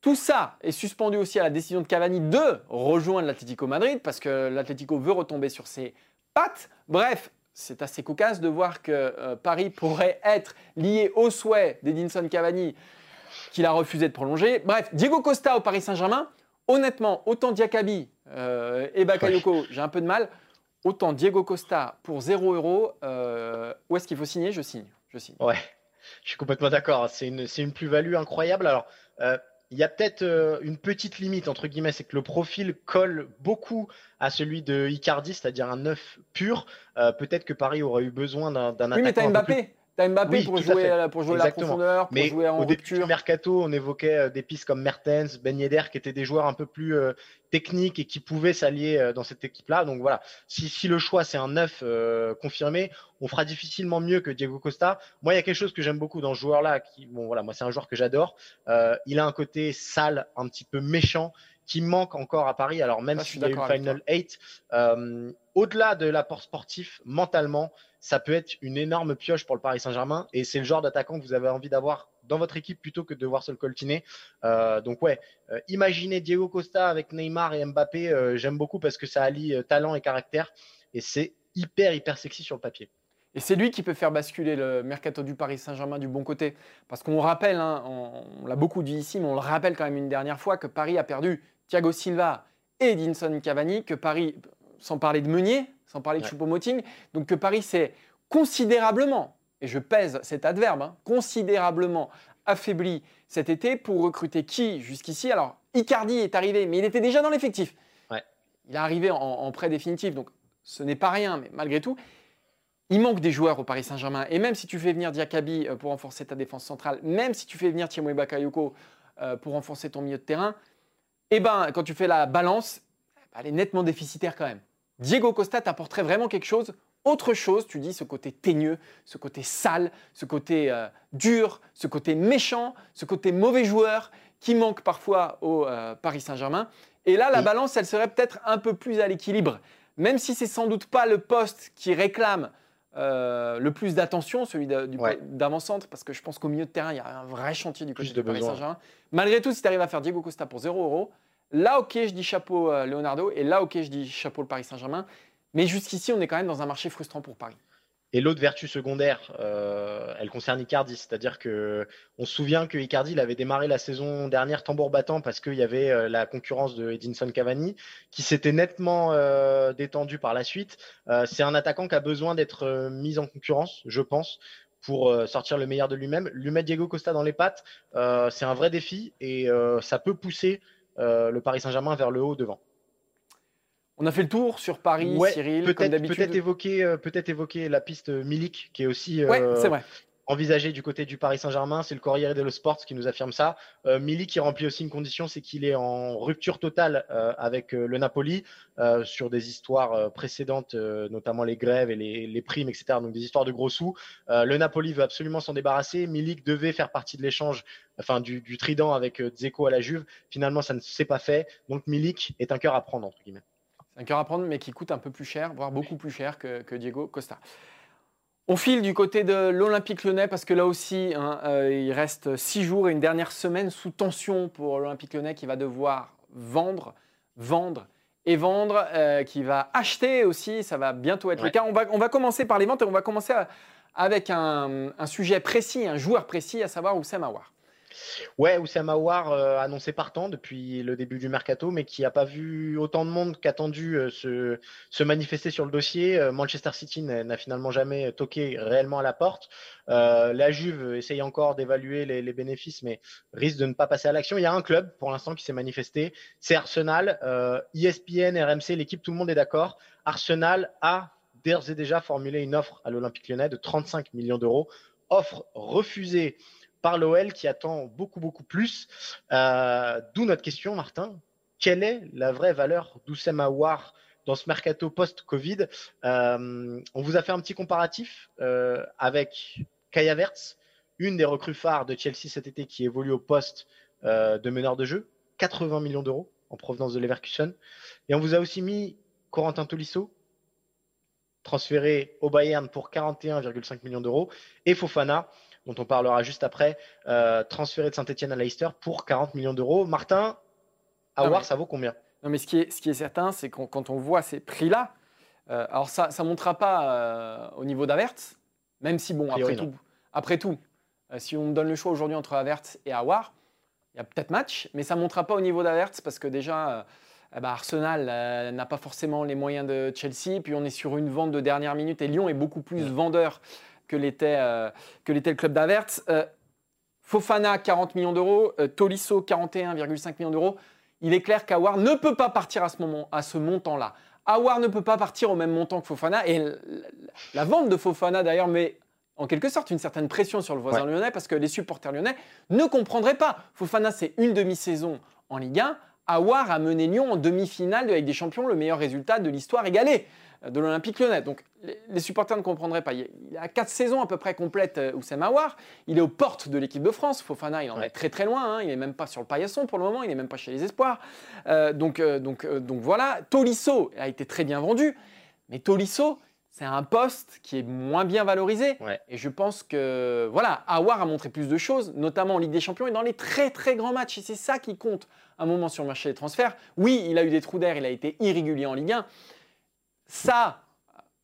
[0.00, 4.20] Tout ça est suspendu aussi à la décision de Cavani de rejoindre l'Atlético Madrid parce
[4.20, 5.94] que l'Atlético veut retomber sur ses
[6.34, 6.68] pattes.
[6.88, 12.28] Bref, c'est assez cocasse de voir que euh, Paris pourrait être lié au souhait d'Edinson
[12.28, 12.74] Cavani
[13.52, 14.58] qu'il a refusé de prolonger.
[14.58, 16.28] Bref, Diego Costa au Paris Saint-Germain,
[16.68, 20.28] honnêtement, autant Diakabi euh, et Bakayoko, j'ai un peu de mal.
[20.84, 24.52] Autant Diego Costa pour 0 euros, euh, où est-ce qu'il faut signer?
[24.52, 24.86] Je signe.
[25.08, 25.36] Je signe.
[25.40, 25.56] Ouais,
[26.22, 27.08] je suis complètement d'accord.
[27.08, 28.66] C'est une, une plus-value incroyable.
[28.66, 28.86] Alors,
[29.20, 29.38] euh,
[29.70, 33.28] il y a peut-être euh, une petite limite, entre guillemets, c'est que le profil colle
[33.40, 33.88] beaucoup
[34.20, 36.66] à celui de Icardi, c'est-à-dire un neuf pur.
[37.18, 38.96] peut-être que Paris aurait eu besoin d'un attaquant.
[38.96, 39.74] Oui, mais t'as Mbappé.
[39.96, 43.62] T'as Mbappé pour, jouer, pour jouer la profondeur, pour jouer en au début du mercato,
[43.62, 46.66] on évoquait euh, des pistes comme Mertens, Ben Yedder, qui étaient des joueurs un peu
[46.66, 47.12] plus euh,
[47.52, 49.84] techniques et qui pouvaient s'allier euh, dans cette équipe-là.
[49.84, 51.84] Donc voilà, si, si le choix c'est un neuf
[52.42, 54.98] confirmé, on fera difficilement mieux que Diego Costa.
[55.22, 56.80] Moi, il y a quelque chose que j'aime beaucoup dans ce joueur-là.
[56.80, 58.34] Qui, bon voilà, moi c'est un joueur que j'adore.
[59.06, 61.32] il a un côté sale, un petit peu méchant
[61.66, 62.82] qui manque encore à Paris.
[62.82, 64.38] Alors même s'il y a eu Final 8,
[65.54, 70.26] au-delà de l'apport sportif, mentalement, ça peut être une énorme pioche pour le Paris Saint-Germain.
[70.32, 73.14] Et c'est le genre d'attaquant que vous avez envie d'avoir dans votre équipe plutôt que
[73.14, 74.04] de voir seul coltiner.
[74.44, 78.96] Euh, donc ouais, euh, imaginez Diego Costa avec Neymar et Mbappé, euh, j'aime beaucoup parce
[78.96, 80.52] que ça allie talent et caractère.
[80.92, 82.90] Et c'est hyper, hyper sexy sur le papier.
[83.36, 86.54] Et c'est lui qui peut faire basculer le mercato du Paris Saint-Germain du bon côté.
[86.86, 89.96] Parce qu'on rappelle, hein, on, l'a beaucoup dit ici, mais on le rappelle quand même
[89.96, 92.46] une dernière fois, que Paris a perdu Thiago Silva
[92.80, 94.34] et Edinson Cavani, que Paris,
[94.78, 96.82] sans parler de Meunier, sans parler de Choupo-Moting.
[97.12, 97.94] Donc que Paris s'est
[98.28, 102.10] considérablement, et je pèse cet adverbe, hein, considérablement
[102.46, 107.22] affaibli cet été pour recruter qui jusqu'ici Alors Icardi est arrivé, mais il était déjà
[107.22, 107.74] dans l'effectif.
[108.66, 110.30] Il est arrivé en, prêt définitif, donc
[110.62, 111.96] ce n'est pas rien, mais malgré tout,
[112.88, 114.26] il manque des joueurs au Paris Saint-Germain.
[114.30, 117.44] Et même si tu fais venir Diakabi euh, pour renforcer ta défense centrale, même si
[117.44, 118.72] tu fais venir Thiemo Bakayoko
[119.20, 120.54] euh, pour renforcer ton milieu de terrain,
[121.30, 122.80] eh ben, quand tu fais la balance,
[123.36, 124.60] elle est nettement déficitaire quand même.
[124.98, 126.72] Diego Costa t'apporterait vraiment quelque chose,
[127.04, 131.86] autre chose, tu dis, ce côté teigneux, ce côté sale, ce côté euh, dur, ce
[131.86, 136.68] côté méchant, ce côté mauvais joueur qui manque parfois au euh, Paris Saint-Germain.
[137.06, 139.60] Et là, la balance, elle serait peut-être un peu plus à l'équilibre.
[139.98, 142.50] Même si c'est sans doute pas le poste qui réclame
[142.96, 146.96] euh, le plus d'attention, celui d'avant-centre, parce que je pense qu'au milieu de terrain, il
[146.96, 148.78] y a un vrai chantier du côté du Paris Saint-Germain.
[149.12, 151.10] Malgré tout, si tu arrives à faire Diego Costa pour 0 euros,
[151.54, 154.64] Là, ok, je dis chapeau euh, Leonardo, et là, ok, je dis chapeau le Paris
[154.64, 155.06] Saint-Germain.
[155.54, 157.56] Mais jusqu'ici, on est quand même dans un marché frustrant pour Paris.
[158.14, 163.18] Et l'autre vertu secondaire, euh, elle concerne Icardi, c'est-à-dire que on se souvient que Icardi
[163.18, 166.92] avait démarré la saison dernière tambour battant parce qu'il y avait euh, la concurrence de
[166.92, 167.74] Edinson Cavani,
[168.12, 169.12] qui s'était nettement
[169.72, 170.78] détendu par la suite.
[171.26, 174.38] c'est un attaquant qui a besoin d'être mis en concurrence, je pense,
[174.80, 176.30] pour sortir le meilleur de lui-même.
[176.32, 179.48] Lui mettre Diego Costa dans les pattes, c'est un vrai défi et
[179.80, 180.60] ça peut pousser
[180.98, 182.60] euh, le Paris Saint-Germain vers le haut devant.
[183.96, 186.16] On a fait le tour sur Paris, Cyril, peut-être, d'habitude.
[186.16, 189.84] Peut-être évoquer, euh, peut-être évoquer la piste Milik, qui est aussi euh, c'est vrai
[190.26, 191.82] envisagé du côté du Paris Saint-Germain.
[191.82, 193.56] C'est le Corriere dello Sport qui nous affirme ça.
[193.86, 197.74] Euh, Milik qui remplit aussi une condition, c'est qu'il est en rupture totale euh, avec
[197.74, 198.44] euh, le Napoli
[198.78, 202.98] euh, sur des histoires précédentes, notamment les grèves et les, les, primes, etc.
[203.00, 203.94] Donc des histoires de gros sous.
[204.28, 206.06] le Napoli veut absolument s'en débarrasser.
[206.06, 207.64] Milik devait faire partie de l'échange,
[207.98, 210.04] enfin du, du, trident avec Dzeko à la Juve.
[210.30, 211.46] Finalement, ça ne s'est pas fait.
[211.68, 213.42] Donc Milik est un cœur à prendre entre guillemets.
[213.94, 216.10] C'est un cœur à prendre, mais qui coûte un peu plus cher, voire beaucoup plus
[216.10, 217.38] cher que, que Diego Costa.
[218.46, 222.36] On file du côté de l'Olympique lyonnais parce que là aussi, hein, euh, il reste
[222.36, 226.94] six jours et une dernière semaine sous tension pour l'Olympique lyonnais qui va devoir vendre,
[227.36, 227.86] vendre
[228.26, 230.62] et vendre, euh, qui va acheter aussi.
[230.62, 231.64] Ça va bientôt être le cas.
[231.66, 233.32] On va, on va commencer par les ventes et on va commencer
[233.94, 237.53] avec un, sujet précis, un joueur précis, à savoir Oussem Aouar.
[238.38, 242.24] Ouais, Oussama Aouar euh, annoncé partant depuis le début du mercato, mais qui n'a pas
[242.24, 244.58] vu autant de monde qu'attendu euh, se,
[244.90, 246.18] se, manifester sur le dossier.
[246.18, 249.48] Euh, Manchester City n'a finalement jamais toqué réellement à la porte.
[249.86, 253.00] la Juve essaye encore d'évaluer les, les, bénéfices, mais
[253.32, 254.38] risque de ne pas passer à l'action.
[254.38, 257.18] Il y a un club pour l'instant qui s'est manifesté, c'est Arsenal.
[257.74, 259.78] ESPN, e RMC, l'équipe, tout le monde est d'accord.
[260.04, 261.10] Arsenal a
[261.44, 264.68] d'ores et déjà formulé une offre à l'Olympique lyonnais de 35 millions d'euros.
[265.10, 266.36] Offre refusée
[266.84, 268.88] par l'OL qui attend beaucoup, beaucoup plus.
[269.32, 271.18] Euh, d'où notre question, Martin.
[271.58, 273.94] Quelle est la vraie valeur d'Oussem Aouar
[274.26, 275.66] dans ce mercato post-Covid
[276.04, 279.60] euh, On vous a fait un petit comparatif euh, avec
[279.92, 280.58] Kaya Verts,
[280.98, 283.66] une des recrues phares de Chelsea cet été qui évolue au poste
[284.02, 285.08] de meneur de jeu.
[285.38, 287.54] 80 millions d'euros en provenance de Leverkusen.
[288.10, 288.98] Et on vous a aussi mis
[289.30, 290.12] Corentin Tolisso,
[291.44, 294.28] transféré au Bayern pour 41,5 millions d'euros,
[294.66, 295.30] et Fofana,
[295.66, 299.84] dont on parlera juste après, euh, transféré de Saint-Etienne à Leicester pour 40 millions d'euros.
[299.84, 300.36] Martin,
[301.16, 301.94] à voir, ça vaut combien?
[302.22, 304.40] Non, mais ce qui est, ce qui est certain, c'est que quand on voit ces
[304.40, 304.92] prix-là,
[305.50, 308.14] euh, alors ça ne montera pas euh, au niveau d'Avert,
[308.80, 309.74] même si, bon, après tout,
[310.12, 310.58] après tout,
[311.18, 313.32] si on me donne le choix aujourd'hui entre Avert et Awar,
[313.94, 316.26] il y a peut-être match, mais ça ne montera pas au niveau d'Avert parce que
[316.26, 316.84] déjà,
[317.36, 321.08] eh ben, Arsenal n'a pas forcément les moyens de Chelsea, puis on est sur une
[321.08, 323.40] vente de dernière minute et Lyon est beaucoup plus vendeur
[323.88, 324.70] que l'était euh,
[325.06, 326.00] le club d'Averts.
[326.08, 326.24] Euh,
[327.02, 328.52] Fofana, 40 millions d'euros.
[328.58, 330.56] Euh, Tolisso, 41,5 millions d'euros.
[331.00, 333.94] Il est clair qu'Awar ne peut pas partir à ce, moment, à ce montant-là.
[334.26, 336.26] Awar ne peut pas partir au même montant que Fofana.
[336.26, 336.42] Et
[337.34, 338.78] la vente de Fofana, d'ailleurs, met
[339.16, 342.16] en quelque sorte une certaine pression sur le voisin lyonnais parce que les supporters lyonnais
[342.48, 343.36] ne comprendraient pas.
[343.54, 344.98] Fofana, c'est une demi-saison
[345.28, 345.76] en Ligue 1.
[346.06, 349.64] Awar a mené Lyon en demi-finale de Ligue des Champions, le meilleur résultat de l'histoire
[349.66, 350.06] égalé
[350.50, 351.22] de l'Olympique lyonnais.
[351.22, 351.44] Donc
[351.88, 352.92] les, supporters ne comprendraient pas.
[352.92, 353.08] Il,
[353.38, 355.56] a quatre saisons à peu près complètes, euh, Oussem Aouar.
[355.86, 357.22] Il est aux portes de l'équipe de France.
[357.22, 358.56] Fofana, il en est très très loin.
[358.56, 358.62] Hein.
[358.62, 360.02] Il n'est même pas sur le paillasson pour le moment.
[360.02, 361.00] Il n'est même pas chez les Espoirs.
[361.46, 363.20] Euh, donc, euh, donc, donc voilà.
[363.30, 364.96] Tolisso a été très bien vendu.
[365.48, 366.18] Mais Tolisso,
[366.50, 368.78] c'est un poste qui est moins bien valorisé.
[369.08, 372.60] Et je pense que voilà, Aouar a montré plus de choses, notamment en Ligue des
[372.60, 374.18] Champions et dans les très très grands matchs.
[374.18, 375.08] Et c'est ça qui compte
[375.38, 376.56] un moment sur le marché des transferts.
[376.76, 379.04] Oui, il a eu des trous d'air, il a été irrégulier en Ligue 1.
[380.06, 380.62] Ça,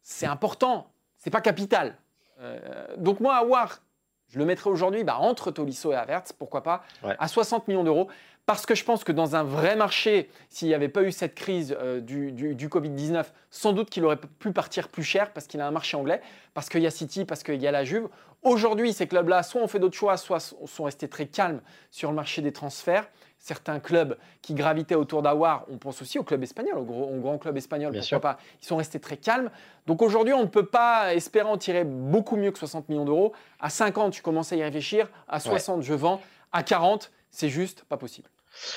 [0.02, 1.96] c'est important, c'est pas capital.
[2.40, 3.83] Euh, donc moi, Awar,
[4.28, 8.09] je le mettrai aujourd'hui bah, entre Tolisso et Avertz, pourquoi pas, à 60 millions d'euros.
[8.46, 11.35] Parce que je pense que dans un vrai marché, s'il n'y avait pas eu cette
[11.35, 15.66] crise euh, du, Covid-19, sans doute qu'il aurait pu partir plus cher parce qu'il a
[15.66, 16.20] un marché anglais,
[16.55, 18.09] parce qu'il y a City, parce qu'il y a la Juve.
[18.42, 22.16] Aujourd'hui, ces clubs-là, soit ont fait d'autres choix, soit sont restés très calmes sur le
[22.16, 23.09] marché des transferts
[23.40, 27.57] certains clubs qui gravitaient autour d'Awar, on pense aussi au club espagnol, au, grand club
[27.57, 29.50] espagnol, pourquoi pas, ils sont restés très calmes.
[29.87, 33.33] Donc aujourd'hui, on ne peut pas espérer en tirer beaucoup mieux que 60 millions d'euros.
[33.59, 35.09] À 50, tu commences à y réfléchir.
[35.26, 36.20] À 60, je vends.
[36.53, 38.29] À 40, c'est juste pas possible.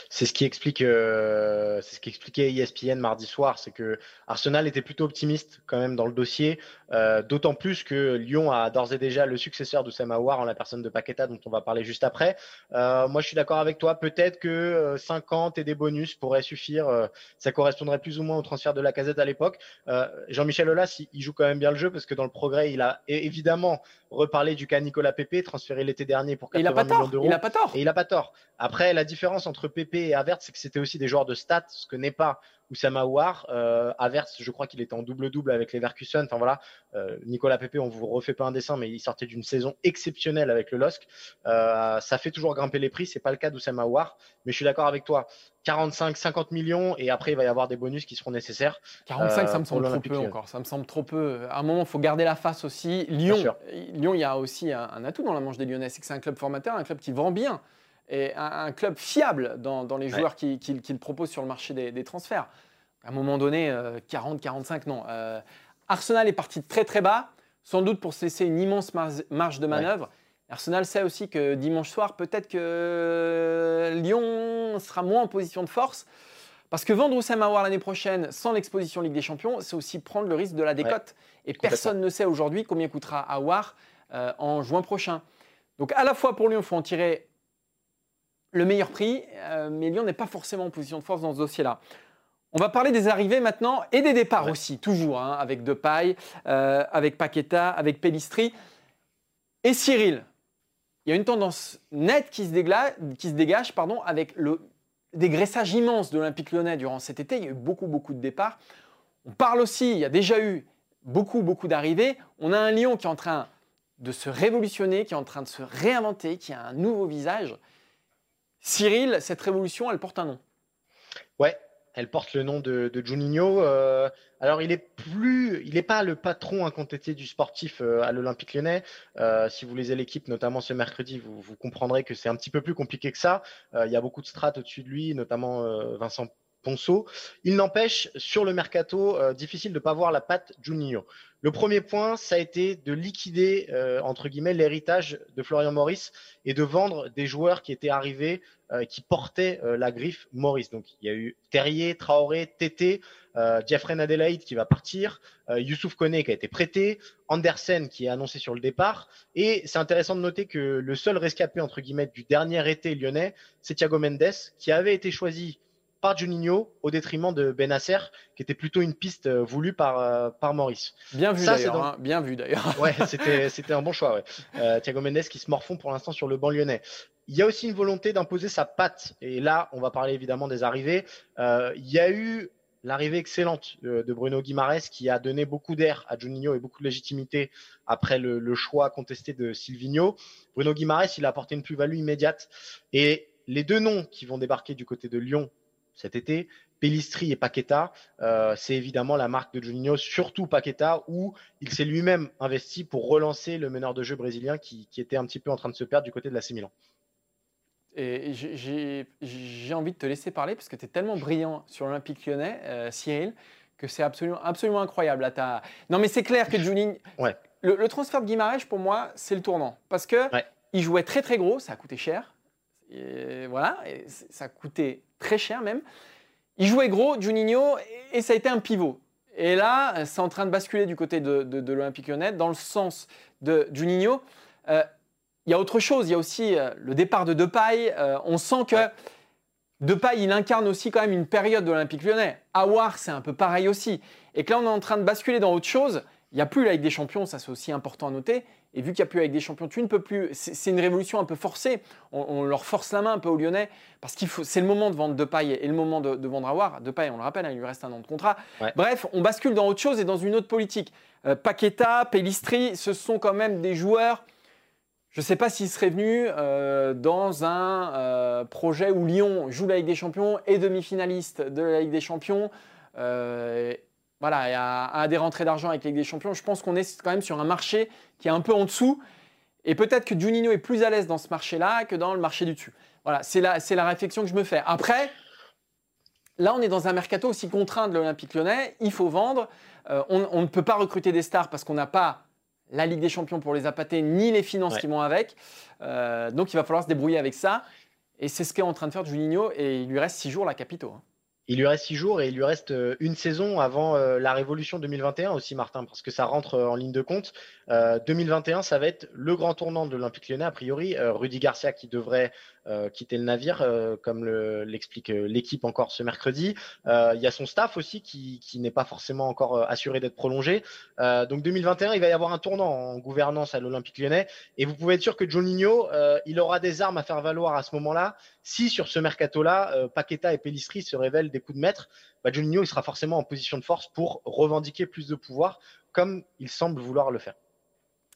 [0.09, 4.67] C'est ce qui explique, euh, c'est ce qui expliquait ESPN mardi soir, c'est que Arsenal
[4.67, 6.59] était plutôt optimiste quand même dans le dossier,
[6.91, 10.45] euh, d'autant plus que Lyon a d'ores et déjà le successeur de Sam Aouar en
[10.45, 12.35] la personne de Paqueta dont on va parler juste après.
[12.73, 13.99] Euh, moi, je suis d'accord avec toi.
[13.99, 17.09] Peut-être que 50 et des bonus pourraient suffire.
[17.37, 19.57] ça correspondrait plus ou moins au transfert de la Casette à l'époque.
[20.27, 22.81] Jean-Michel Aulas, il, joue quand même bien le jeu parce que dans le progrès, il
[22.81, 23.81] a évidemment
[24.13, 27.25] reparlé du cas Nicolas Pepe, transféré l'été dernier pour 80 millions d'euros.
[27.25, 27.71] Il a pas tort.
[27.75, 28.33] Et il a pas tort.
[28.57, 31.65] Après, la différence entre Pepe et Avert, c'est que c'était aussi des joueurs de stats,
[31.69, 32.39] ce que n'est pas
[32.71, 33.45] Oussama Aouar.
[33.49, 36.25] Euh, Avert, je crois qu'il était en double-double avec les Verkusen.
[36.25, 36.59] Enfin voilà,
[36.95, 40.49] euh, Nicolas Pepe, on vous refait pas un dessin, mais il sortait d'une saison exceptionnelle
[40.49, 41.07] avec le LOSC.
[41.45, 43.05] Euh, ça fait toujours grimper les prix.
[43.05, 45.27] C'est pas le cas d'Oussama Aouar, mais je suis d'accord avec toi.
[45.63, 48.81] 45, 50 millions et après il va y avoir des bonus qui seront nécessaires.
[49.05, 50.49] 45, ça me semble trop peu encore.
[50.49, 51.47] Ça me semble trop peu.
[51.49, 53.05] À un moment, il faut garder la face aussi.
[53.05, 53.55] Lyon,
[53.93, 56.05] Lyon, il y a aussi un, un atout dans la manche des Lyonnais, c'est que
[56.05, 57.61] c'est un club formateur, un club qui vend bien
[58.13, 62.47] et un, club fiable dans, les joueurs qu'il qui, propose sur le marché des, transferts.
[63.03, 63.75] À un moment donné,
[64.07, 65.03] 40, euh, 45, non.
[65.09, 65.41] Euh,
[65.87, 67.31] Arsenal est parti très très bas,
[67.63, 70.09] sans doute pour se laisser une immense marge de manœuvre.
[70.47, 76.05] Arsenal sait aussi que dimanche soir, peut-être que Lyon sera moins en position de force.
[76.69, 80.27] Parce que vendre Oussama Aouar l'année prochaine sans l'exposition Ligue des Champions, c'est aussi prendre
[80.27, 81.15] le risque de la décote.
[81.45, 83.75] et personne ne sait aujourd'hui combien coûtera Aouar
[84.13, 85.23] euh, en juin prochain.
[85.79, 87.27] Donc à la fois pour Lyon, il faut en tirer
[88.53, 91.39] le meilleur prix, euh, mais Lyon n'est pas forcément en position de force dans ce
[91.39, 91.81] dossier-là.
[92.53, 96.83] On va parler des arrivées maintenant et des départs aussi, toujours, hein, avec Depay, euh,
[96.91, 98.53] avec Paqueta, avec Pellistri.
[99.63, 100.23] Et Cyril,
[101.05, 104.61] il y a une tendance nette qui se, dégage, qui se dégage pardon, avec le
[105.13, 107.37] dégraissage immense de l'Olympique lyonnais durant cet été.
[107.37, 108.59] Il y a eu beaucoup, beaucoup de départs.
[109.25, 110.65] On parle aussi, il y a déjà eu
[111.01, 112.17] beaucoup, beaucoup d'arrivées.
[112.39, 113.47] On a un Lyon qui est en train
[113.97, 117.57] de se révolutionner, qui est en train de se réinventer, qui a un nouveau visage.
[118.65, 120.39] Cyril, cette révolution, elle porte un nom.
[121.37, 121.57] Ouais,
[121.93, 123.61] elle porte le nom de, Juninho.
[123.61, 128.13] Euh, alors, il est plus, il n'est pas le patron incontesté du sportif euh, à
[128.13, 128.83] l'Olympique Lyonnais.
[129.19, 132.49] Euh, si vous lisez l'équipe, notamment ce mercredi, vous, vous comprendrez que c'est un petit
[132.49, 133.43] peu plus compliqué que ça.
[133.73, 136.27] il y a beaucoup de strates au-dessus de lui, notamment Vincent
[136.63, 137.05] Ponceau.
[137.43, 141.05] Il n'empêche, sur le mercato, difficile de ne pas voir la patte Juninho.
[141.41, 143.67] Le premier point, ça a été de liquider,
[144.29, 146.13] guillemets, l'héritage de Florian Maurice
[146.45, 148.41] et de vendre des joueurs qui étaient arrivés
[148.73, 150.71] euh, qui portait euh, la griffe Maurice.
[150.71, 153.01] Donc il y a eu Terrier, Traoré, Tété,
[153.35, 156.97] euh, Jeffrey Adelaide qui va partir, Youssouf Koné qui a été prêté,
[157.27, 159.09] Andersen qui est annoncé sur le départ.
[159.35, 163.35] Et c'est intéressant de noter que le seul rescapé entre guillemets du dernier été lyonnais,
[163.61, 165.59] c'est Thiago Mendes qui avait été choisi
[166.03, 167.97] par Juninho au détriment de Benasser,
[168.35, 170.93] qui était plutôt une piste euh, voulue par, euh, par Maurice.
[171.13, 171.81] Bien vu d'ailleurs.
[171.81, 172.77] Hein, bien vu d'ailleurs.
[172.77, 174.15] ouais, c'était, un bon choix.
[174.15, 174.23] Ouais.
[174.57, 176.81] Euh, Thiago Mendes qui se morfond pour l'instant sur le banc lyonnais.
[177.29, 179.13] Il y a aussi une volonté d'imposer sa patte.
[179.21, 181.05] Et là, on va parler évidemment des arrivées.
[181.39, 182.49] il y a eu
[182.83, 186.83] l'arrivée excellente de Bruno Guimares qui a donné beaucoup d'air à Juninho et beaucoup de
[186.83, 187.49] légitimité
[187.87, 190.17] après le, le choix contesté de Silvino.
[190.53, 192.49] Bruno Guimares, il a apporté une plus-value immédiate.
[192.91, 195.49] Et les deux noms qui vont débarquer du côté de Lyon
[195.95, 196.47] cet été.
[196.83, 201.85] Pellistri et Paqueta, euh, c'est évidemment la marque de Juninho, surtout Paqueta, où il s'est
[201.85, 205.55] lui-même investi pour relancer le meneur de jeu brésilien qui, était un petit peu en
[205.55, 206.71] train de se perdre du côté de la Milan.
[207.95, 212.25] Et j'ai envie de te laisser parler parce que tu es tellement brillant sur l'Olympique
[212.25, 213.33] lyonnais, euh, Cyril,
[213.77, 215.31] que c'est absolument, absolument incroyable.
[215.89, 216.97] Non, mais c'est clair que Juninho.
[217.17, 217.37] Ouais.
[217.61, 219.77] Le, transfert de Guimarães, pour moi, c'est le tournant.
[219.87, 220.17] Parce que
[220.73, 222.32] il jouait très très gros, ça a coûté cher.
[222.91, 225.81] Et voilà, et ça coûté très cher même.
[226.57, 227.77] Il jouait gros, Juninho,
[228.11, 228.99] et ça a été un pivot.
[229.35, 232.53] Et là, c'est en train de basculer du côté de, de, l'Olympique lyonnais, dans le
[232.53, 233.07] sens
[233.41, 234.21] de Juninho.
[234.69, 234.83] Euh,
[235.45, 237.93] il y a autre chose, il y a aussi euh, le départ de Depay.
[237.97, 238.75] Euh, on sent que
[239.81, 242.41] Depay, il incarne aussi quand même une période de l'Olympique lyonnais.
[242.53, 243.99] Awar, c'est un peu pareil aussi.
[244.35, 246.03] Et que là, on est en train de basculer dans autre chose.
[246.33, 248.43] Il n'y a plus la Ligue des Champions, ça c'est aussi important à noter.
[248.73, 250.29] Et vu qu'il n'y a plus avec des champions, tu ne peux plus.
[250.33, 251.83] C'est une révolution un peu forcée.
[252.11, 253.69] On, leur force la main un peu aux Lyonnais
[254.01, 254.43] parce qu'il faut.
[254.43, 256.81] C'est le moment de vendre de paille et le moment de, de vendre Awar.
[256.81, 258.35] De paille, on le rappelle, hein, il lui reste un an de contrat.
[258.75, 260.91] Bref, on bascule dans autre chose et dans une autre politique.
[261.27, 264.25] Euh, Paqueta, Pellistri, ce sont quand même des joueurs.
[265.11, 269.67] Je ne sais pas s'ils seraient venus euh, dans un euh, projet où Lyon joue
[269.67, 272.49] la Ligue des Champions et demi-finaliste de la Ligue des Champions
[274.23, 277.09] voilà, y a des rentrées d'argent avec Ligue des Champions, je pense qu'on est quand
[277.09, 279.03] même sur un marché qui est un peu en dessous.
[279.65, 282.45] Et peut-être que Juninho est plus à l'aise dans ce marché-là que dans le marché
[282.45, 282.71] du dessus.
[283.03, 284.63] Voilà, c'est la, la réflexion que je me fais.
[284.65, 285.11] Après,
[286.37, 288.77] là, on est dans un mercato aussi contraint de l'Olympique lyonnais.
[288.79, 289.49] Il faut vendre.
[289.89, 292.23] Euh, on, ne peut pas recruter des stars parce qu'on n'a pas
[292.71, 295.35] la Ligue des Champions pour les appâter, ni les finances qui vont avec.
[295.81, 297.63] Euh, donc, il va falloir se débrouiller avec ça.
[298.19, 299.51] Et c'est ce qu'est en train de faire Juninho.
[299.57, 300.93] Et il lui reste six jours la capitaux.
[300.95, 301.01] Hein.
[301.49, 304.33] Il lui reste six jours et il lui reste euh, une saison avant euh, la
[304.33, 307.33] Révolution 2021 aussi, Martin, parce que ça rentre euh, en ligne de compte.
[307.69, 310.97] 2021, ça va être le grand tournant de l'Olympique lyonnais, a priori.
[310.97, 312.33] Rudy Garcia qui devrait
[312.93, 313.65] quitter le navire,
[314.01, 316.55] comme l'explique l'équipe encore ce mercredi.
[316.85, 320.63] Il y a son staff aussi qui, n'est pas forcément encore assuré d'être prolongé.
[320.97, 324.27] donc 2021, il va y avoir un tournant en gouvernance à l'Olympique lyonnais.
[324.57, 325.87] Et vous pouvez être sûr que Juninho,
[326.25, 328.15] il aura des armes à faire valoir à ce moment-là.
[328.43, 331.89] Si sur ce mercato-là, Paqueta et Pellistri se révèlent des coups de maître,
[332.23, 335.59] bah, Juninho il sera forcément en position de force pour revendiquer plus de pouvoir,
[335.91, 337.35] comme il semble vouloir le faire.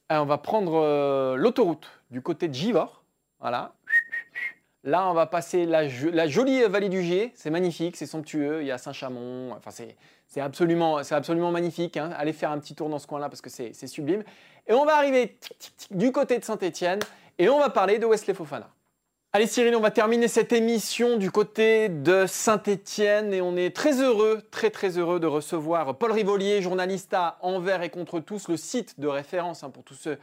[0.10, 3.04] on va prendre euh, l'autoroute du côté de Givor.
[3.40, 3.74] Voilà.
[4.84, 7.32] Là, on va passer la, jolie vallée du Gier.
[7.36, 8.62] C'est magnifique, c'est somptueux.
[8.62, 9.58] Il y a Saint-Chamond.
[10.28, 11.98] C'est absolument, absolument magnifique.
[11.98, 12.12] Hein.
[12.18, 14.24] Allez faire un petit tour dans ce coin-là parce que c'est sublime.
[14.68, 15.38] Et on va arriver
[15.92, 17.00] du côté de Saint-Étienne
[17.38, 18.70] et on va parler de Wesley Fofana.
[19.34, 24.02] Allez Cyril, on va terminer cette émission du côté de Saint-Étienne et on est très
[24.02, 28.58] heureux, très très heureux de recevoir Paul Rivolier, journaliste à Envers et contre tous, le
[28.58, 30.18] site de référence hein, pour tous ceux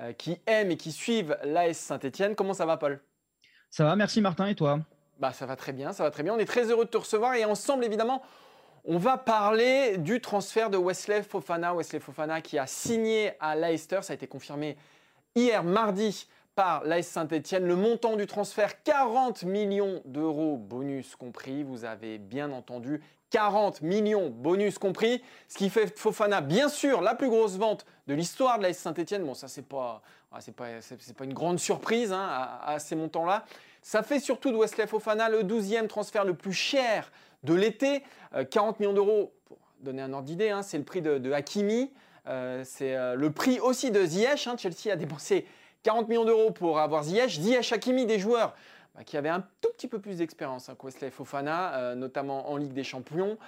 [0.00, 2.34] euh, qui aiment et qui suivent l'AS Saint-Étienne.
[2.34, 3.00] Comment ça va Paul?
[3.70, 4.80] Ça va, merci Martin et toi
[5.18, 6.34] Bah ça va très bien, ça va très bien.
[6.34, 8.22] On est très heureux de te recevoir et ensemble évidemment
[8.88, 11.74] on va parler du transfert de Wesley Fofana.
[11.74, 14.76] Wesley Fofana qui a signé à Leicester, ça a été confirmé
[15.34, 17.66] hier mardi par l'AS Saint-Etienne.
[17.66, 21.62] Le montant du transfert, 40 millions d'euros, bonus compris.
[21.62, 25.22] Vous avez bien entendu, 40 millions, bonus compris.
[25.48, 29.24] Ce qui fait Fofana, bien sûr, la plus grosse vente de l'histoire de l'AS Saint-Etienne.
[29.24, 33.44] Bon, ça, c'est pas, ah, c'est une grande surprise hein, à, ces montants-là.
[33.82, 38.02] Ça fait surtout de Wesley Fofana le 12e transfert le plus cher de l'été.
[38.50, 41.92] 40 euh, millions d'euros, pour donner un ordre d'idée, hein, c'est le prix de, Hakimi.
[42.26, 44.46] Euh, c'est euh, le prix aussi de Ziyech.
[44.46, 44.56] Hein.
[44.58, 45.46] Chelsea a dépensé
[45.86, 47.38] 40 millions d'euros pour avoir Ziyech.
[47.40, 48.56] Ziyech, Hakimi, des joueurs
[48.96, 50.76] bah, qui avait un tout petit peu plus d'expérience hein,
[51.12, 53.38] Fofana, notamment en Ligue des Champions.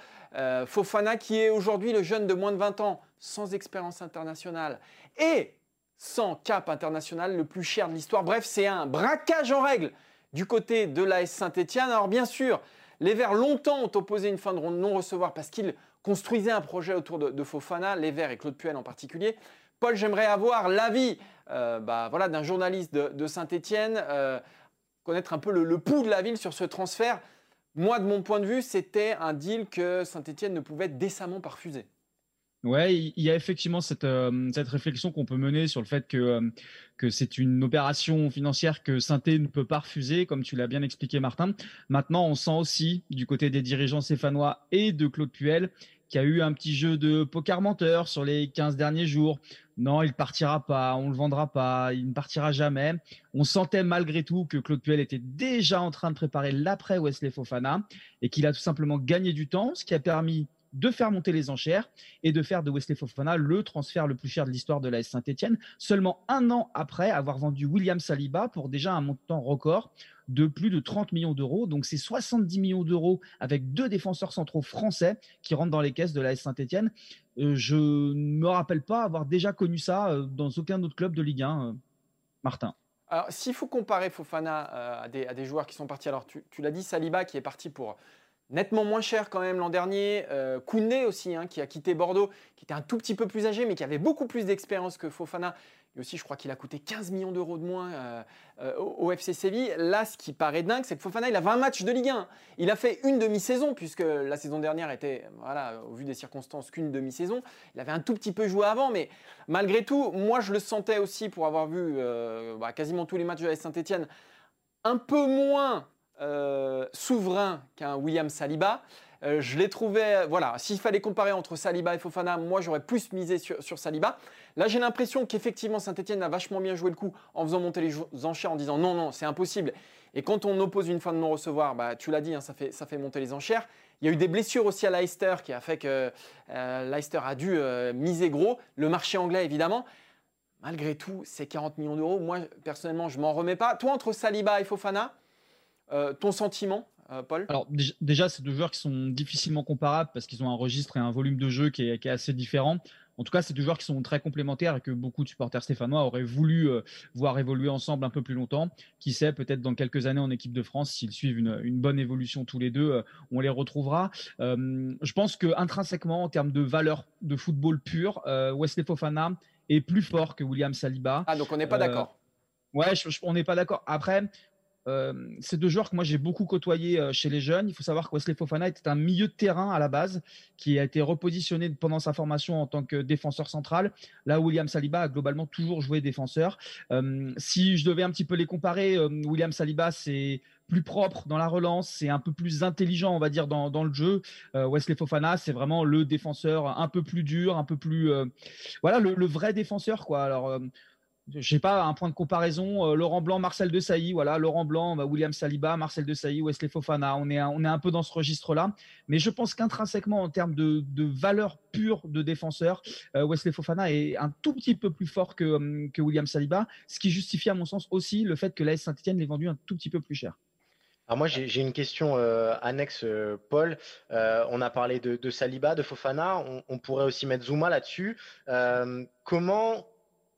[0.65, 4.79] Fofana qui est aujourd'hui le jeune de moins de 20 ans, sans expérience internationale
[5.17, 5.53] et
[5.97, 8.23] sans cap international, le plus cher de l'histoire.
[8.23, 9.91] Bref, c'est un braquage en règle
[10.31, 11.89] du côté de l'AS Saint-Etienne.
[11.89, 12.61] Alors bien sûr,
[13.01, 17.19] les Verts longtemps ont opposé une fin de non-recevoir parce qu'ils construisaient un projet autour
[17.19, 19.35] de, Fofana, les Verts et Claude Puel en particulier.
[19.79, 24.39] Paul, j'aimerais avoir l'avis euh, bah, voilà, d'un journaliste de, Saint-Etienne, euh,
[25.03, 27.19] connaître un peu le, pouls de la ville sur ce transfert.
[27.75, 31.49] Moi, de mon point de vue, c'était un deal que Saint-Etienne ne pouvait décemment pas
[31.49, 31.85] refuser.
[32.65, 36.17] Ouais, il y a effectivement cette, euh, réflexion qu'on peut mener sur le fait que,
[36.17, 40.81] euh, c'est une opération financière que Sainté ne peut pas refuser, comme tu l'as bien
[40.81, 41.53] expliqué, Martin.
[41.87, 45.69] Maintenant, on sent aussi du côté des dirigeants stéphanois et de Claude Puel
[46.09, 49.39] qu'il y a eu un petit jeu de poker menteur sur les 15 derniers jours.
[49.77, 52.95] Non, il partira pas, on le vendra pas, il ne partira jamais.
[53.33, 57.31] On sentait malgré tout que Claude Puel était déjà en train de préparer l'après Wesley
[57.31, 57.83] Fofana
[58.21, 61.31] et qu'il a tout simplement gagné du temps, ce qui a permis de faire monter
[61.31, 61.89] les enchères
[62.23, 65.01] et de faire de Wesley Fofana le transfert le plus cher de l'histoire de la
[65.01, 69.91] Saint-Etienne, seulement un an après avoir vendu William Saliba pour déjà un montant record
[70.29, 71.67] de plus de 30 millions d'euros.
[71.67, 76.13] Donc c'est 70 millions d'euros avec deux défenseurs centraux français qui rentrent dans les caisses
[76.13, 76.91] de la Saint-Etienne.
[77.37, 81.15] Euh, je ne me rappelle pas avoir déjà connu ça euh, dans aucun autre club
[81.15, 81.67] de Ligue 1.
[81.67, 81.73] Euh,
[82.43, 82.73] Martin.
[83.09, 86.83] Alors, s'il faut comparer Fofana à des, joueurs qui sont partis, alors tu l'as dit,
[86.83, 87.97] Saliba qui est parti pour
[88.49, 90.25] nettement moins cher quand même l'an dernier.
[90.29, 93.45] Euh, Koundé aussi, hein, qui a quitté Bordeaux, qui était un tout petit peu plus
[93.45, 95.55] âgé, mais qui avait beaucoup plus d'expérience que Fofana.
[95.95, 98.23] Et aussi, je crois qu'il a coûté 15 millions d'euros de moins euh,
[98.61, 99.73] euh, au, FC Séville.
[99.77, 102.27] Là, ce qui paraît dingue, c'est que Fofana, il a 20 matchs de Ligue 1.
[102.57, 106.69] Il a fait une demi-saison, puisque la saison dernière était, voilà, au vu des circonstances,
[106.71, 107.41] qu'une demi-saison.
[107.75, 109.09] Il avait un tout petit peu joué avant, mais
[109.47, 111.97] malgré tout, moi, je le sentais aussi, pour avoir vu
[112.59, 114.07] bah, quasiment tous les matchs de la Saint-Etienne,
[114.83, 115.87] un peu moins
[116.21, 118.81] euh, souverain qu'un William Saliba.
[119.23, 123.11] Euh, je l'ai trouvé, voilà, s'il fallait comparer entre Saliba et Fofana, moi j'aurais plus
[123.11, 124.17] misé sur, Saliba.
[124.55, 128.25] Là j'ai l'impression qu'effectivement Saint-Etienne a vachement bien joué le coup en faisant monter les
[128.25, 129.73] enchères en disant non, non, c'est impossible.
[130.13, 132.71] Et quand on oppose une fin de non-recevoir, bah, tu l'as dit, hein, ça, fait,
[132.71, 133.67] ça fait monter les enchères.
[134.01, 136.11] Il y a eu des blessures aussi à Leicester qui a fait que
[136.49, 137.59] euh, Leicester a dû
[137.93, 138.57] miser gros.
[138.75, 139.85] Le marché anglais évidemment.
[140.61, 142.19] Malgré tout, c'est 40 millions d'euros.
[142.19, 143.75] Moi personnellement, je m'en remets pas.
[143.75, 145.13] Toi, entre Saliba et Fofana,
[145.91, 147.67] euh, ton sentiment, euh, Paul Alors
[148.01, 151.11] déjà, c'est deux joueurs qui sont difficilement comparables parce qu'ils ont un registre et un
[151.11, 152.77] volume de jeu qui est, assez différent.
[153.17, 155.61] En tout cas, c'est deux joueurs qui sont très complémentaires et que beaucoup de supporters
[155.61, 156.81] stéphanois auraient voulu euh,
[157.15, 158.69] voir évoluer ensemble un peu plus longtemps.
[158.99, 162.45] Qui sait, peut-être dans quelques années en équipe de France, s'ils suivent une, bonne évolution
[162.45, 164.11] tous les deux, on les retrouvera.
[164.39, 169.31] je pense que intrinsèquement, en termes de valeur de football pur, Wesley Fofana
[169.69, 171.23] est plus fort que William Saliba.
[171.27, 172.19] Ah, donc on n'est pas d'accord.
[172.73, 172.93] Ouais,
[173.23, 173.83] on n'est pas d'accord.
[173.87, 174.29] Après,
[174.89, 177.69] euh, c'est deux joueurs que moi j'ai beaucoup côtoyé euh, chez les jeunes.
[177.69, 180.21] Il faut savoir que Wesley Fofana était un milieu de terrain à la base
[180.57, 183.91] qui a été repositionné pendant sa formation en tant que défenseur central.
[184.25, 186.57] Là, William Saliba a globalement toujours joué défenseur.
[186.91, 191.37] Euh, si je devais un petit peu les comparer, William Saliba c'est plus propre dans
[191.37, 194.21] la relance, c'est un peu plus intelligent, on va dire, dans, le jeu.
[194.53, 198.11] Wesley Fofana, c'est vraiment le défenseur un peu plus dur, un peu plus,
[198.83, 200.23] voilà, le, le, vrai défenseur, quoi.
[200.23, 200.59] Alors,
[201.35, 202.85] j'ai pas un point de comparaison.
[202.85, 207.15] Euh, Laurent Blanc, Marcel Desailly, voilà, Laurent Blanc, bah, William Saliba, Marcel Desailly, Wesley Fofana.
[207.17, 208.73] On est, un, on est un peu dans ce registre-là.
[209.07, 212.81] Mais je pense qu'intrinsèquement, en termes de, valeur pure de défenseur,
[213.15, 216.67] euh, Wesley Fofana est un tout petit peu plus fort que, hum, que William Saliba,
[216.87, 219.57] ce qui justifie à mon sens aussi le fait que l'AS Saint-Etienne l'ait vendu un
[219.65, 220.37] tout petit peu plus cher.
[221.07, 223.03] Alors moi j'ai une question euh, annexe,
[223.49, 223.79] Paul.
[224.11, 226.37] on a parlé de, Saliba, de Fofana.
[226.37, 228.17] On, on, pourrait aussi mettre Zuma là-dessus.
[229.23, 229.87] comment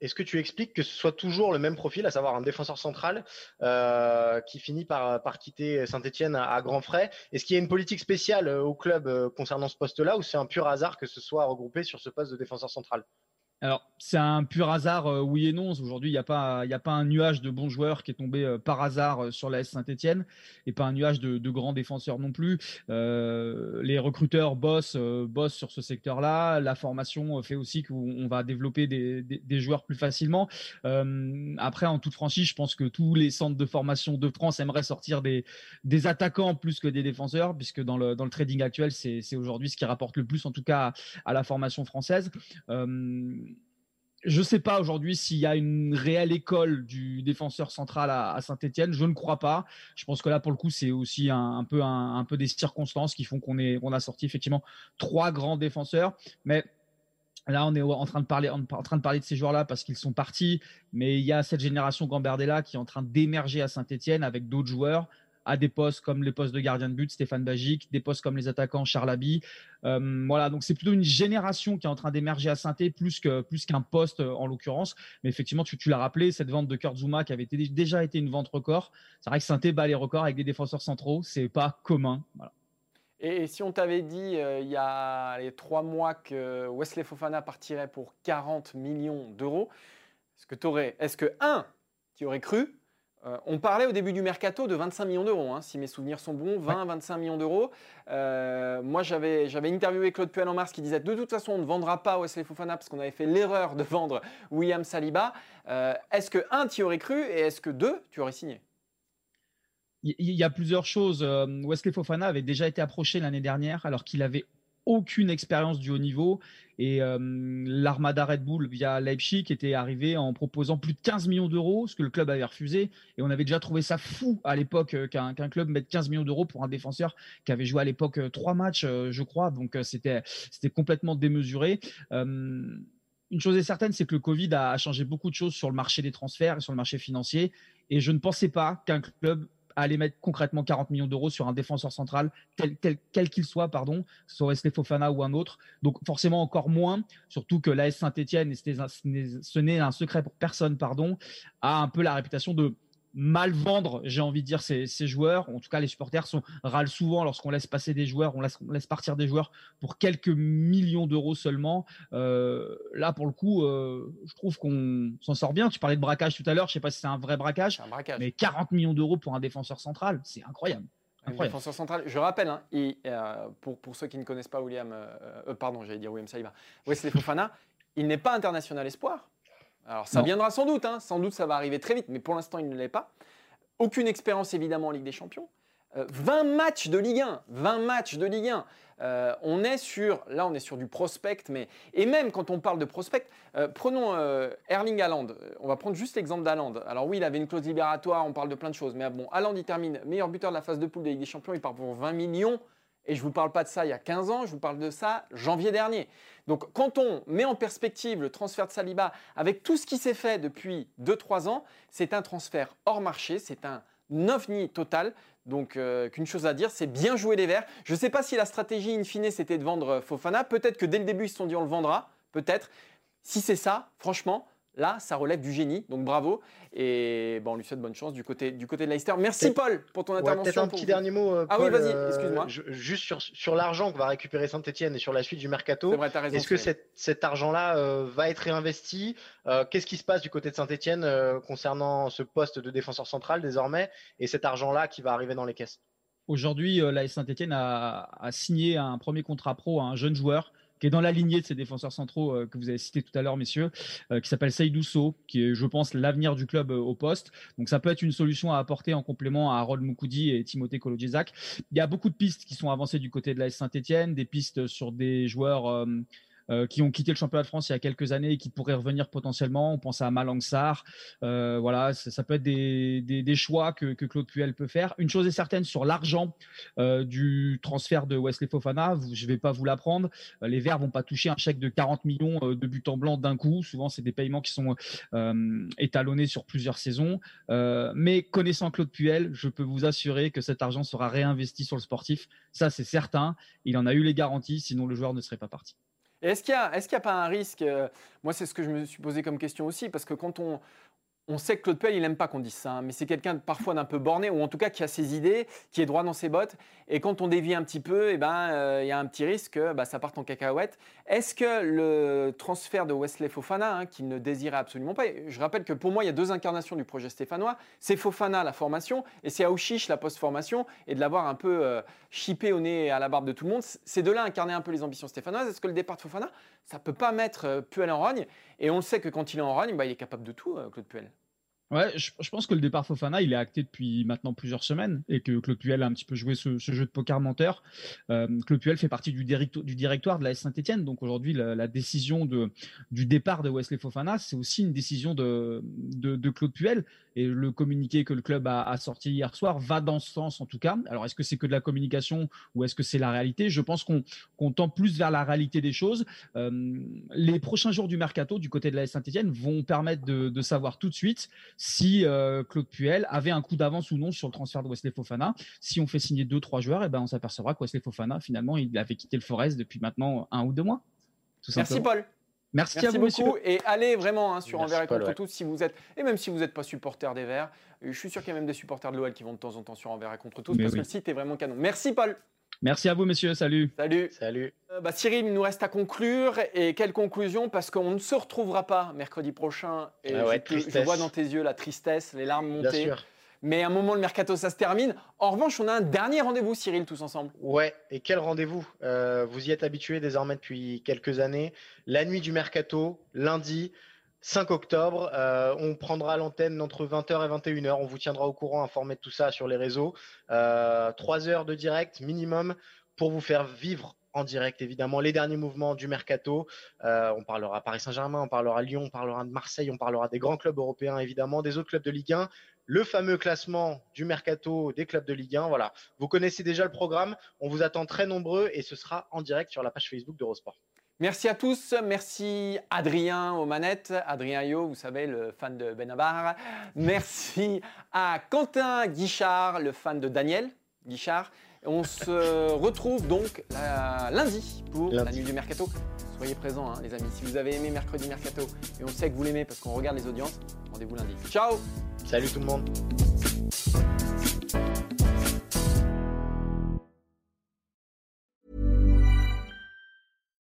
[0.01, 2.77] est-ce que tu expliques que ce soit toujours le même profil, à savoir un défenseur
[2.77, 3.23] central
[3.61, 7.11] euh, qui finit par, quitter Saint-Etienne à, grands frais?
[7.31, 10.21] Est-ce qu'il y a une politique spéciale euh, au club euh, concernant ce poste-là ou
[10.21, 13.05] c'est un pur hasard que ce soit regroupé sur ce poste de défenseur central?
[13.63, 15.69] Alors, c'est un pur hasard, euh, oui et non.
[15.69, 18.43] Aujourd'hui, il n'y a, pas, a pas un nuage de bons joueurs qui est tombé
[18.43, 20.26] euh, par hasard euh, sur la S Saint-Etienne
[20.65, 22.58] et pas un nuage de, grands défenseurs non plus.
[22.88, 26.60] les recruteurs bossent, bossent sur ce secteur-là.
[26.60, 30.47] La formation fait aussi qu'on va développer des, joueurs plus facilement.
[31.58, 34.84] après, en toute franchise, je pense que tous les centres de formation de France aimeraient
[34.84, 35.43] sortir des,
[35.84, 39.69] des attaquants plus que des défenseurs, puisque dans le, dans le trading actuel, c'est aujourd'hui
[39.69, 40.93] ce qui rapporte le plus, en tout cas,
[41.26, 42.32] à, la formation française
[44.23, 48.39] je ne sais pas aujourd'hui s'il y a une réelle école du défenseur central à,
[48.41, 48.93] Saint-Etienne.
[48.93, 49.65] Je ne crois pas.
[49.95, 53.39] Je pense que là, pour le coup, c'est aussi un, peu, des circonstances qui font
[53.39, 54.63] qu'on on a sorti effectivement
[54.97, 56.13] trois grands défenseurs.
[56.45, 56.63] Mais
[57.47, 59.84] Là, on est en train de parler, en train de parler de ces joueurs-là parce
[59.84, 60.62] qu'ils sont partis,
[60.93, 64.47] mais il y a cette génération Gambardella qui est en train d'émerger à Saint-Etienne avec
[64.47, 65.07] d'autres joueurs
[65.45, 68.38] à des postes comme les postes de gardien de but, Stéphane Bagic, des postes comme
[68.38, 69.41] les attaquants, Charles Abbey.
[69.84, 73.19] Euh, voilà, donc c'est plutôt une génération qui est en train d'émerger à saint plus
[73.19, 74.95] que plus qu'un poste euh, en l'occurrence.
[75.23, 78.19] Mais effectivement, tu, tu l'as rappelé, cette vente de Kurt Zuma qui avait déjà été
[78.19, 78.91] une vente record.
[79.21, 82.23] C'est vrai que saint bat les records avec des défenseurs centraux, c'est pas commun.
[83.19, 87.41] Et si on t'avait dit euh, il y a les trois mois que Wesley Fofana
[87.41, 89.69] partirait pour 40 millions d'euros,
[90.38, 91.65] est-ce que tu aurais, est-ce que un,
[92.15, 92.75] tu aurais cru?
[93.25, 96.19] Euh, on parlait au début du mercato de 25 millions d'euros, hein, si mes souvenirs
[96.19, 97.71] sont bons, 20-25 millions d'euros.
[98.10, 101.65] Euh, moi, j'avais, interviewé Claude Puel en mars qui disait de toute façon, on ne
[101.65, 105.34] vendra pas Wesley Fofana parce qu'on avait fait l'erreur de vendre William Saliba.
[106.12, 108.62] est-ce que, un, tu aurais cru et est-ce que, deux, tu aurais signé?
[110.03, 111.21] Il y a plusieurs choses.
[111.21, 114.45] Euh, Wesley Fofana avait déjà été approché l'année dernière alors qu'il avait
[114.91, 116.39] aucune expérience du haut niveau
[116.77, 117.19] et euh,
[117.67, 121.95] l'armada Red Bull via Leipzig était arrivé en proposant plus de 15 millions d'euros, ce
[121.95, 122.89] que le club avait refusé.
[123.17, 126.23] Et on avait déjà trouvé ça fou à l'époque euh, qu'un club mette 15 millions
[126.23, 129.51] d'euros pour un défenseur qui avait joué à l'époque trois matchs, je crois.
[129.51, 130.23] Donc c'était
[130.73, 131.80] complètement démesuré.
[132.12, 135.75] une chose est certaine, c'est que le Covid a changé beaucoup de choses sur le
[135.75, 137.51] marché des transferts et sur le marché financier.
[137.91, 141.53] Et je ne pensais pas qu'un club aller mettre concrètement 40 millions d'euros sur un
[141.53, 142.31] défenseur central,
[143.12, 145.57] quel qu'il soit, pardon, ce soit Wesley Fofana ou un autre.
[145.81, 150.77] Donc forcément encore moins, surtout que l'AS Saint-Etienne, et ce n'est un secret pour personne,
[150.77, 151.17] pardon,
[151.62, 152.75] a un peu la réputation de
[153.13, 155.50] mal vendre, j'ai envie de dire, ces, joueurs.
[155.50, 158.58] En tout cas, les supporters sont, râlent souvent lorsqu'on laisse passer des joueurs, on laisse,
[158.69, 161.86] laisse, partir des joueurs pour quelques millions d'euros seulement.
[162.13, 165.69] Euh, là, pour le coup, euh, je trouve qu'on s'en sort bien.
[165.69, 167.82] Tu parlais de braquage tout à l'heure, je sais pas si c'est un vrai braquage,
[168.19, 170.86] mais 40 millions d'euros pour un défenseur central, c'est incroyable.
[171.39, 174.93] défenseur central, je rappelle, hein, euh, pour, pour, ceux qui ne connaissent pas William,
[175.60, 176.54] pardon, j'allais dire William Saliba,
[176.88, 177.52] Wesley Fofana,
[177.95, 179.28] il n'est pas international espoir.
[179.88, 181.00] Alors ça viendra sans doute, hein.
[181.00, 183.12] sans doute ça va arriver très vite, mais pour l'instant il ne l'est pas.
[183.80, 185.48] Aucune expérience évidemment en Ligue des Champions.
[185.96, 188.65] 20 euh, matchs de Ligue 1, 20 matchs de Ligue 1.
[189.02, 192.60] Euh, on est sur, là on est sur du prospect, mais et même quand on
[192.60, 194.15] parle de prospect, euh, prenons
[194.70, 195.28] Erling Haaland.
[195.60, 196.76] On va prendre juste l'exemple d'Haaland.
[196.86, 199.28] Alors oui, il avait une clause libératoire, on parle de plein de choses, mais bon,
[199.32, 201.62] Haaland il termine meilleur buteur de la phase de poule de Ligue des Champions, il
[201.62, 202.60] part pour 20 millions.
[203.08, 204.60] Et je ne vous parle pas de ça il y a 15 ans, je vous
[204.60, 206.08] parle de ça janvier dernier.
[206.47, 210.13] Donc quand on met en perspective le transfert de Saliba avec tout ce qui s'est
[210.13, 215.13] fait depuis 2-3 ans, c'est un transfert hors marché, c'est un ovni total.
[215.45, 217.65] Donc euh, qu'une chose à dire, c'est bien jouer les Verts.
[217.84, 220.43] Je ne sais pas si la stratégie in fine c'était de vendre Fofana.
[220.43, 222.69] Peut-être que dès le début ils se sont dit on le vendra, peut-être.
[223.23, 226.41] Si c'est ça, franchement, Là, ça relève du génie, donc bravo.
[226.71, 229.13] Et bon, on lui souhaite bonne chance du côté, du côté de Leicester.
[229.17, 230.43] Merci Paul pour ton intervention.
[230.43, 231.36] Peut-être un petit dernier mot.
[231.36, 232.45] Euh, ah oui, vas-y, euh, excuse-moi.
[232.47, 235.93] juste sur, sur l'argent que va récupérer Saint-Etienne et sur la suite du mercato.
[236.31, 239.17] Est-ce que cet, argent-là euh, va être réinvesti
[239.69, 241.05] Qu'est-ce qui se passe du côté de Saint-Etienne
[241.45, 245.53] concernant ce poste de défenseur central désormais et cet argent-là qui va arriver dans les
[245.53, 245.81] caisses?
[246.27, 250.88] Aujourd'hui, la Saint-Etienne a, a, signé un premier contrat pro à un jeune joueur qui
[250.88, 253.22] est dans la lignée de ces défenseurs centraux euh, que vous avez cités tout à
[253.22, 253.72] l'heure, messieurs,
[254.12, 257.32] euh, qui s'appelle Seydou So, qui est, je pense, l'avenir du club euh, au poste.
[257.58, 260.80] Donc ça peut être une solution à apporter en complément à Harold Moukoudi et Timothée
[260.80, 261.34] Kolodjezak.
[261.72, 264.26] Il y a beaucoup de pistes qui sont avancées du côté de la Saint-Etienne, des
[264.26, 265.86] pistes sur des joueurs
[266.51, 268.49] euh, qui ont quitté le championnat de France il y a quelques années et qui
[268.49, 269.73] pourraient revenir potentiellement.
[269.73, 270.83] On pense à Malang Sarr.
[271.23, 274.93] Euh, voilà, ça, peut être des, des, choix que, que, Claude Puel peut faire.
[274.97, 276.35] Une chose est certaine sur l'argent
[276.77, 280.09] euh, du transfert de Wesley Fofana, je ne vais pas vous l'apprendre.
[280.41, 283.37] Les Verts vont pas toucher un chèque de 40 millions de buts en blanc d'un
[283.37, 283.63] coup.
[283.63, 284.75] Souvent, c'est des paiements qui sont
[285.77, 287.19] étalonnés sur plusieurs saisons.
[287.49, 291.81] mais connaissant Claude Puel, je peux vous assurer que cet argent sera réinvesti sur le
[291.81, 292.27] sportif.
[292.51, 293.35] Ça, c'est certain.
[293.65, 295.75] Il en a eu les garanties, sinon le joueur ne serait pas parti
[296.21, 297.88] est-ce qu'il n'y a, a, pas un risque euh,
[298.23, 300.60] Moi, c'est ce que je me suis posé comme question aussi, parce que quand on,
[301.32, 303.38] on sait que Claude Puel, il n'aime pas qu'on dise ça, hein, mais c'est quelqu'un
[303.38, 306.04] parfois d'un peu borné, ou en tout cas qui a ses idées, qui est droit
[306.04, 306.56] dans ses bottes.
[306.88, 309.26] Et quand on dévie un petit peu, eh ben, euh, il y a un petit
[309.26, 310.78] risque que bah, ça parte en cacahuète.
[311.08, 315.63] Est-ce que le transfert de Wesley Fofana, hein, qu'il ne désirait absolument pas, je rappelle
[315.63, 319.04] que pour moi, il y a deux incarnations du projet stéphanois, c'est Fofana, la formation,
[319.24, 322.91] et c'est Aouchiche, la post-formation, et de l'avoir un peu euh, chippé au nez et
[322.91, 323.63] à la barbe de tout le monde.
[323.86, 325.48] C'est de là incarner un peu les ambitions stéphanoises.
[325.48, 326.30] Est-ce que le départ de Fofana,
[326.65, 328.26] ça peut pas mettre euh, Puel en rogne?
[328.60, 330.58] Et on sait que quand il est en rogne, bah, il est capable de tout,
[330.72, 331.12] Claude Puel.
[331.71, 335.21] Ouais, je, pense que le départ Fofana, il est acté depuis maintenant plusieurs semaines et
[335.21, 337.63] que Claude Puel a un petit peu joué ce, jeu de poker menteur.
[338.10, 342.27] Euh, Claude Puel fait partie du, du directoire de la Saint-Etienne, donc aujourd'hui la, décision
[342.91, 346.83] du départ de Wesley Fofana, c'est aussi une décision de, de, Claude Puel
[347.15, 350.46] et le communiqué que le club a, sorti hier soir va dans ce sens en
[350.46, 350.77] tout cas.
[350.89, 353.50] Alors est-ce que c'est que de la communication ou est-ce que c'est la réalité?
[353.50, 356.06] Je pense qu'on tend plus vers la réalité des choses.
[356.35, 356.77] Euh,
[357.13, 360.89] les prochains jours du mercato du côté de la Saint-Etienne vont permettre de savoir tout
[360.89, 361.29] de suite
[361.63, 364.89] si euh, Claude Puel avait un coup d'avance ou non sur le transfert de Wesley
[364.89, 365.35] Fofana.
[365.59, 368.19] Si on fait signer deux, trois joueurs, et eh ben on s'apercevra que Wesley Fofana,
[368.19, 370.81] finalement, il avait quitté le Forest depuis maintenant un ou deux mois.
[371.55, 372.03] Merci Paul.
[372.51, 373.37] Merci, à vous, beaucoup.
[373.43, 376.31] Et allez vraiment hein, sur Envers et contre tous si vous êtes, et même si
[376.31, 377.51] vous n'êtes pas supporter des Verts,
[377.83, 379.55] je suis sûr qu'il y a même des supporters de l'OL qui vont de temps
[379.55, 381.55] en temps sur Envers et contre tous parce que le site est vraiment canon.
[381.55, 382.17] Merci Paul.
[382.62, 383.33] Merci à vous, messieurs.
[383.33, 383.71] Salut.
[383.75, 384.09] Salut.
[384.12, 384.53] Salut.
[384.71, 386.39] Euh, bah, Cyril, il nous reste à conclure.
[386.53, 387.49] Et quelle conclusion?
[387.49, 389.89] Parce qu'on ne se retrouvera pas mercredi prochain.
[390.03, 392.69] Et ah je, vois dans tes yeux la tristesse, les larmes monter.
[392.69, 393.05] Bien sûr.
[393.43, 394.93] Mais à un moment, le mercato, ça se termine.
[395.17, 397.31] En revanche, on a un dernier rendez-vous, Cyril, tous ensemble.
[397.39, 398.67] Ouais, et quel rendez-vous?
[398.83, 401.53] Euh, Vous y êtes habitué désormais depuis quelques années.
[401.87, 403.71] La nuit du mercato, lundi.
[404.22, 405.10] 5 octobre.
[405.13, 407.74] Euh, on prendra l'antenne entre 20h et 21h.
[407.74, 409.96] On vous tiendra au courant, informé de tout ça sur les réseaux.
[410.30, 412.56] Euh, 3 heures de direct minimum
[412.96, 416.48] pour vous faire vivre en direct, évidemment, les derniers mouvements du mercato.
[416.84, 420.19] Euh, on parlera Paris Saint-Germain, on parlera Lyon, on parlera de Marseille, on parlera des
[420.19, 422.30] grands clubs européens, évidemment, des autres clubs de Ligue 1.
[422.65, 425.48] Le fameux classement du mercato des clubs de Ligue 1.
[425.48, 427.15] Voilà, vous connaissez déjà le programme.
[427.40, 430.60] On vous attend très nombreux et ce sera en direct sur la page Facebook d'Eurosport.
[431.02, 431.73] Merci à tous.
[431.83, 433.91] Merci Adrien aux manettes.
[434.06, 436.35] Adrien Yo, vous savez, le fan de Benabar.
[436.75, 437.60] Merci
[437.91, 440.52] à Quentin Guichard, le fan de Daniel
[440.85, 441.31] Guichard.
[441.65, 443.43] On se retrouve donc
[444.12, 445.67] lundi pour la nuit du mercato.
[446.17, 447.10] Soyez présents, hein, les amis.
[447.15, 448.43] Si vous avez aimé mercredi mercato,
[448.79, 450.39] et on sait que vous l'aimez parce qu'on regarde les audiences,
[450.71, 451.15] rendez-vous lundi.
[451.31, 451.60] Ciao
[452.06, 452.69] Salut tout le monde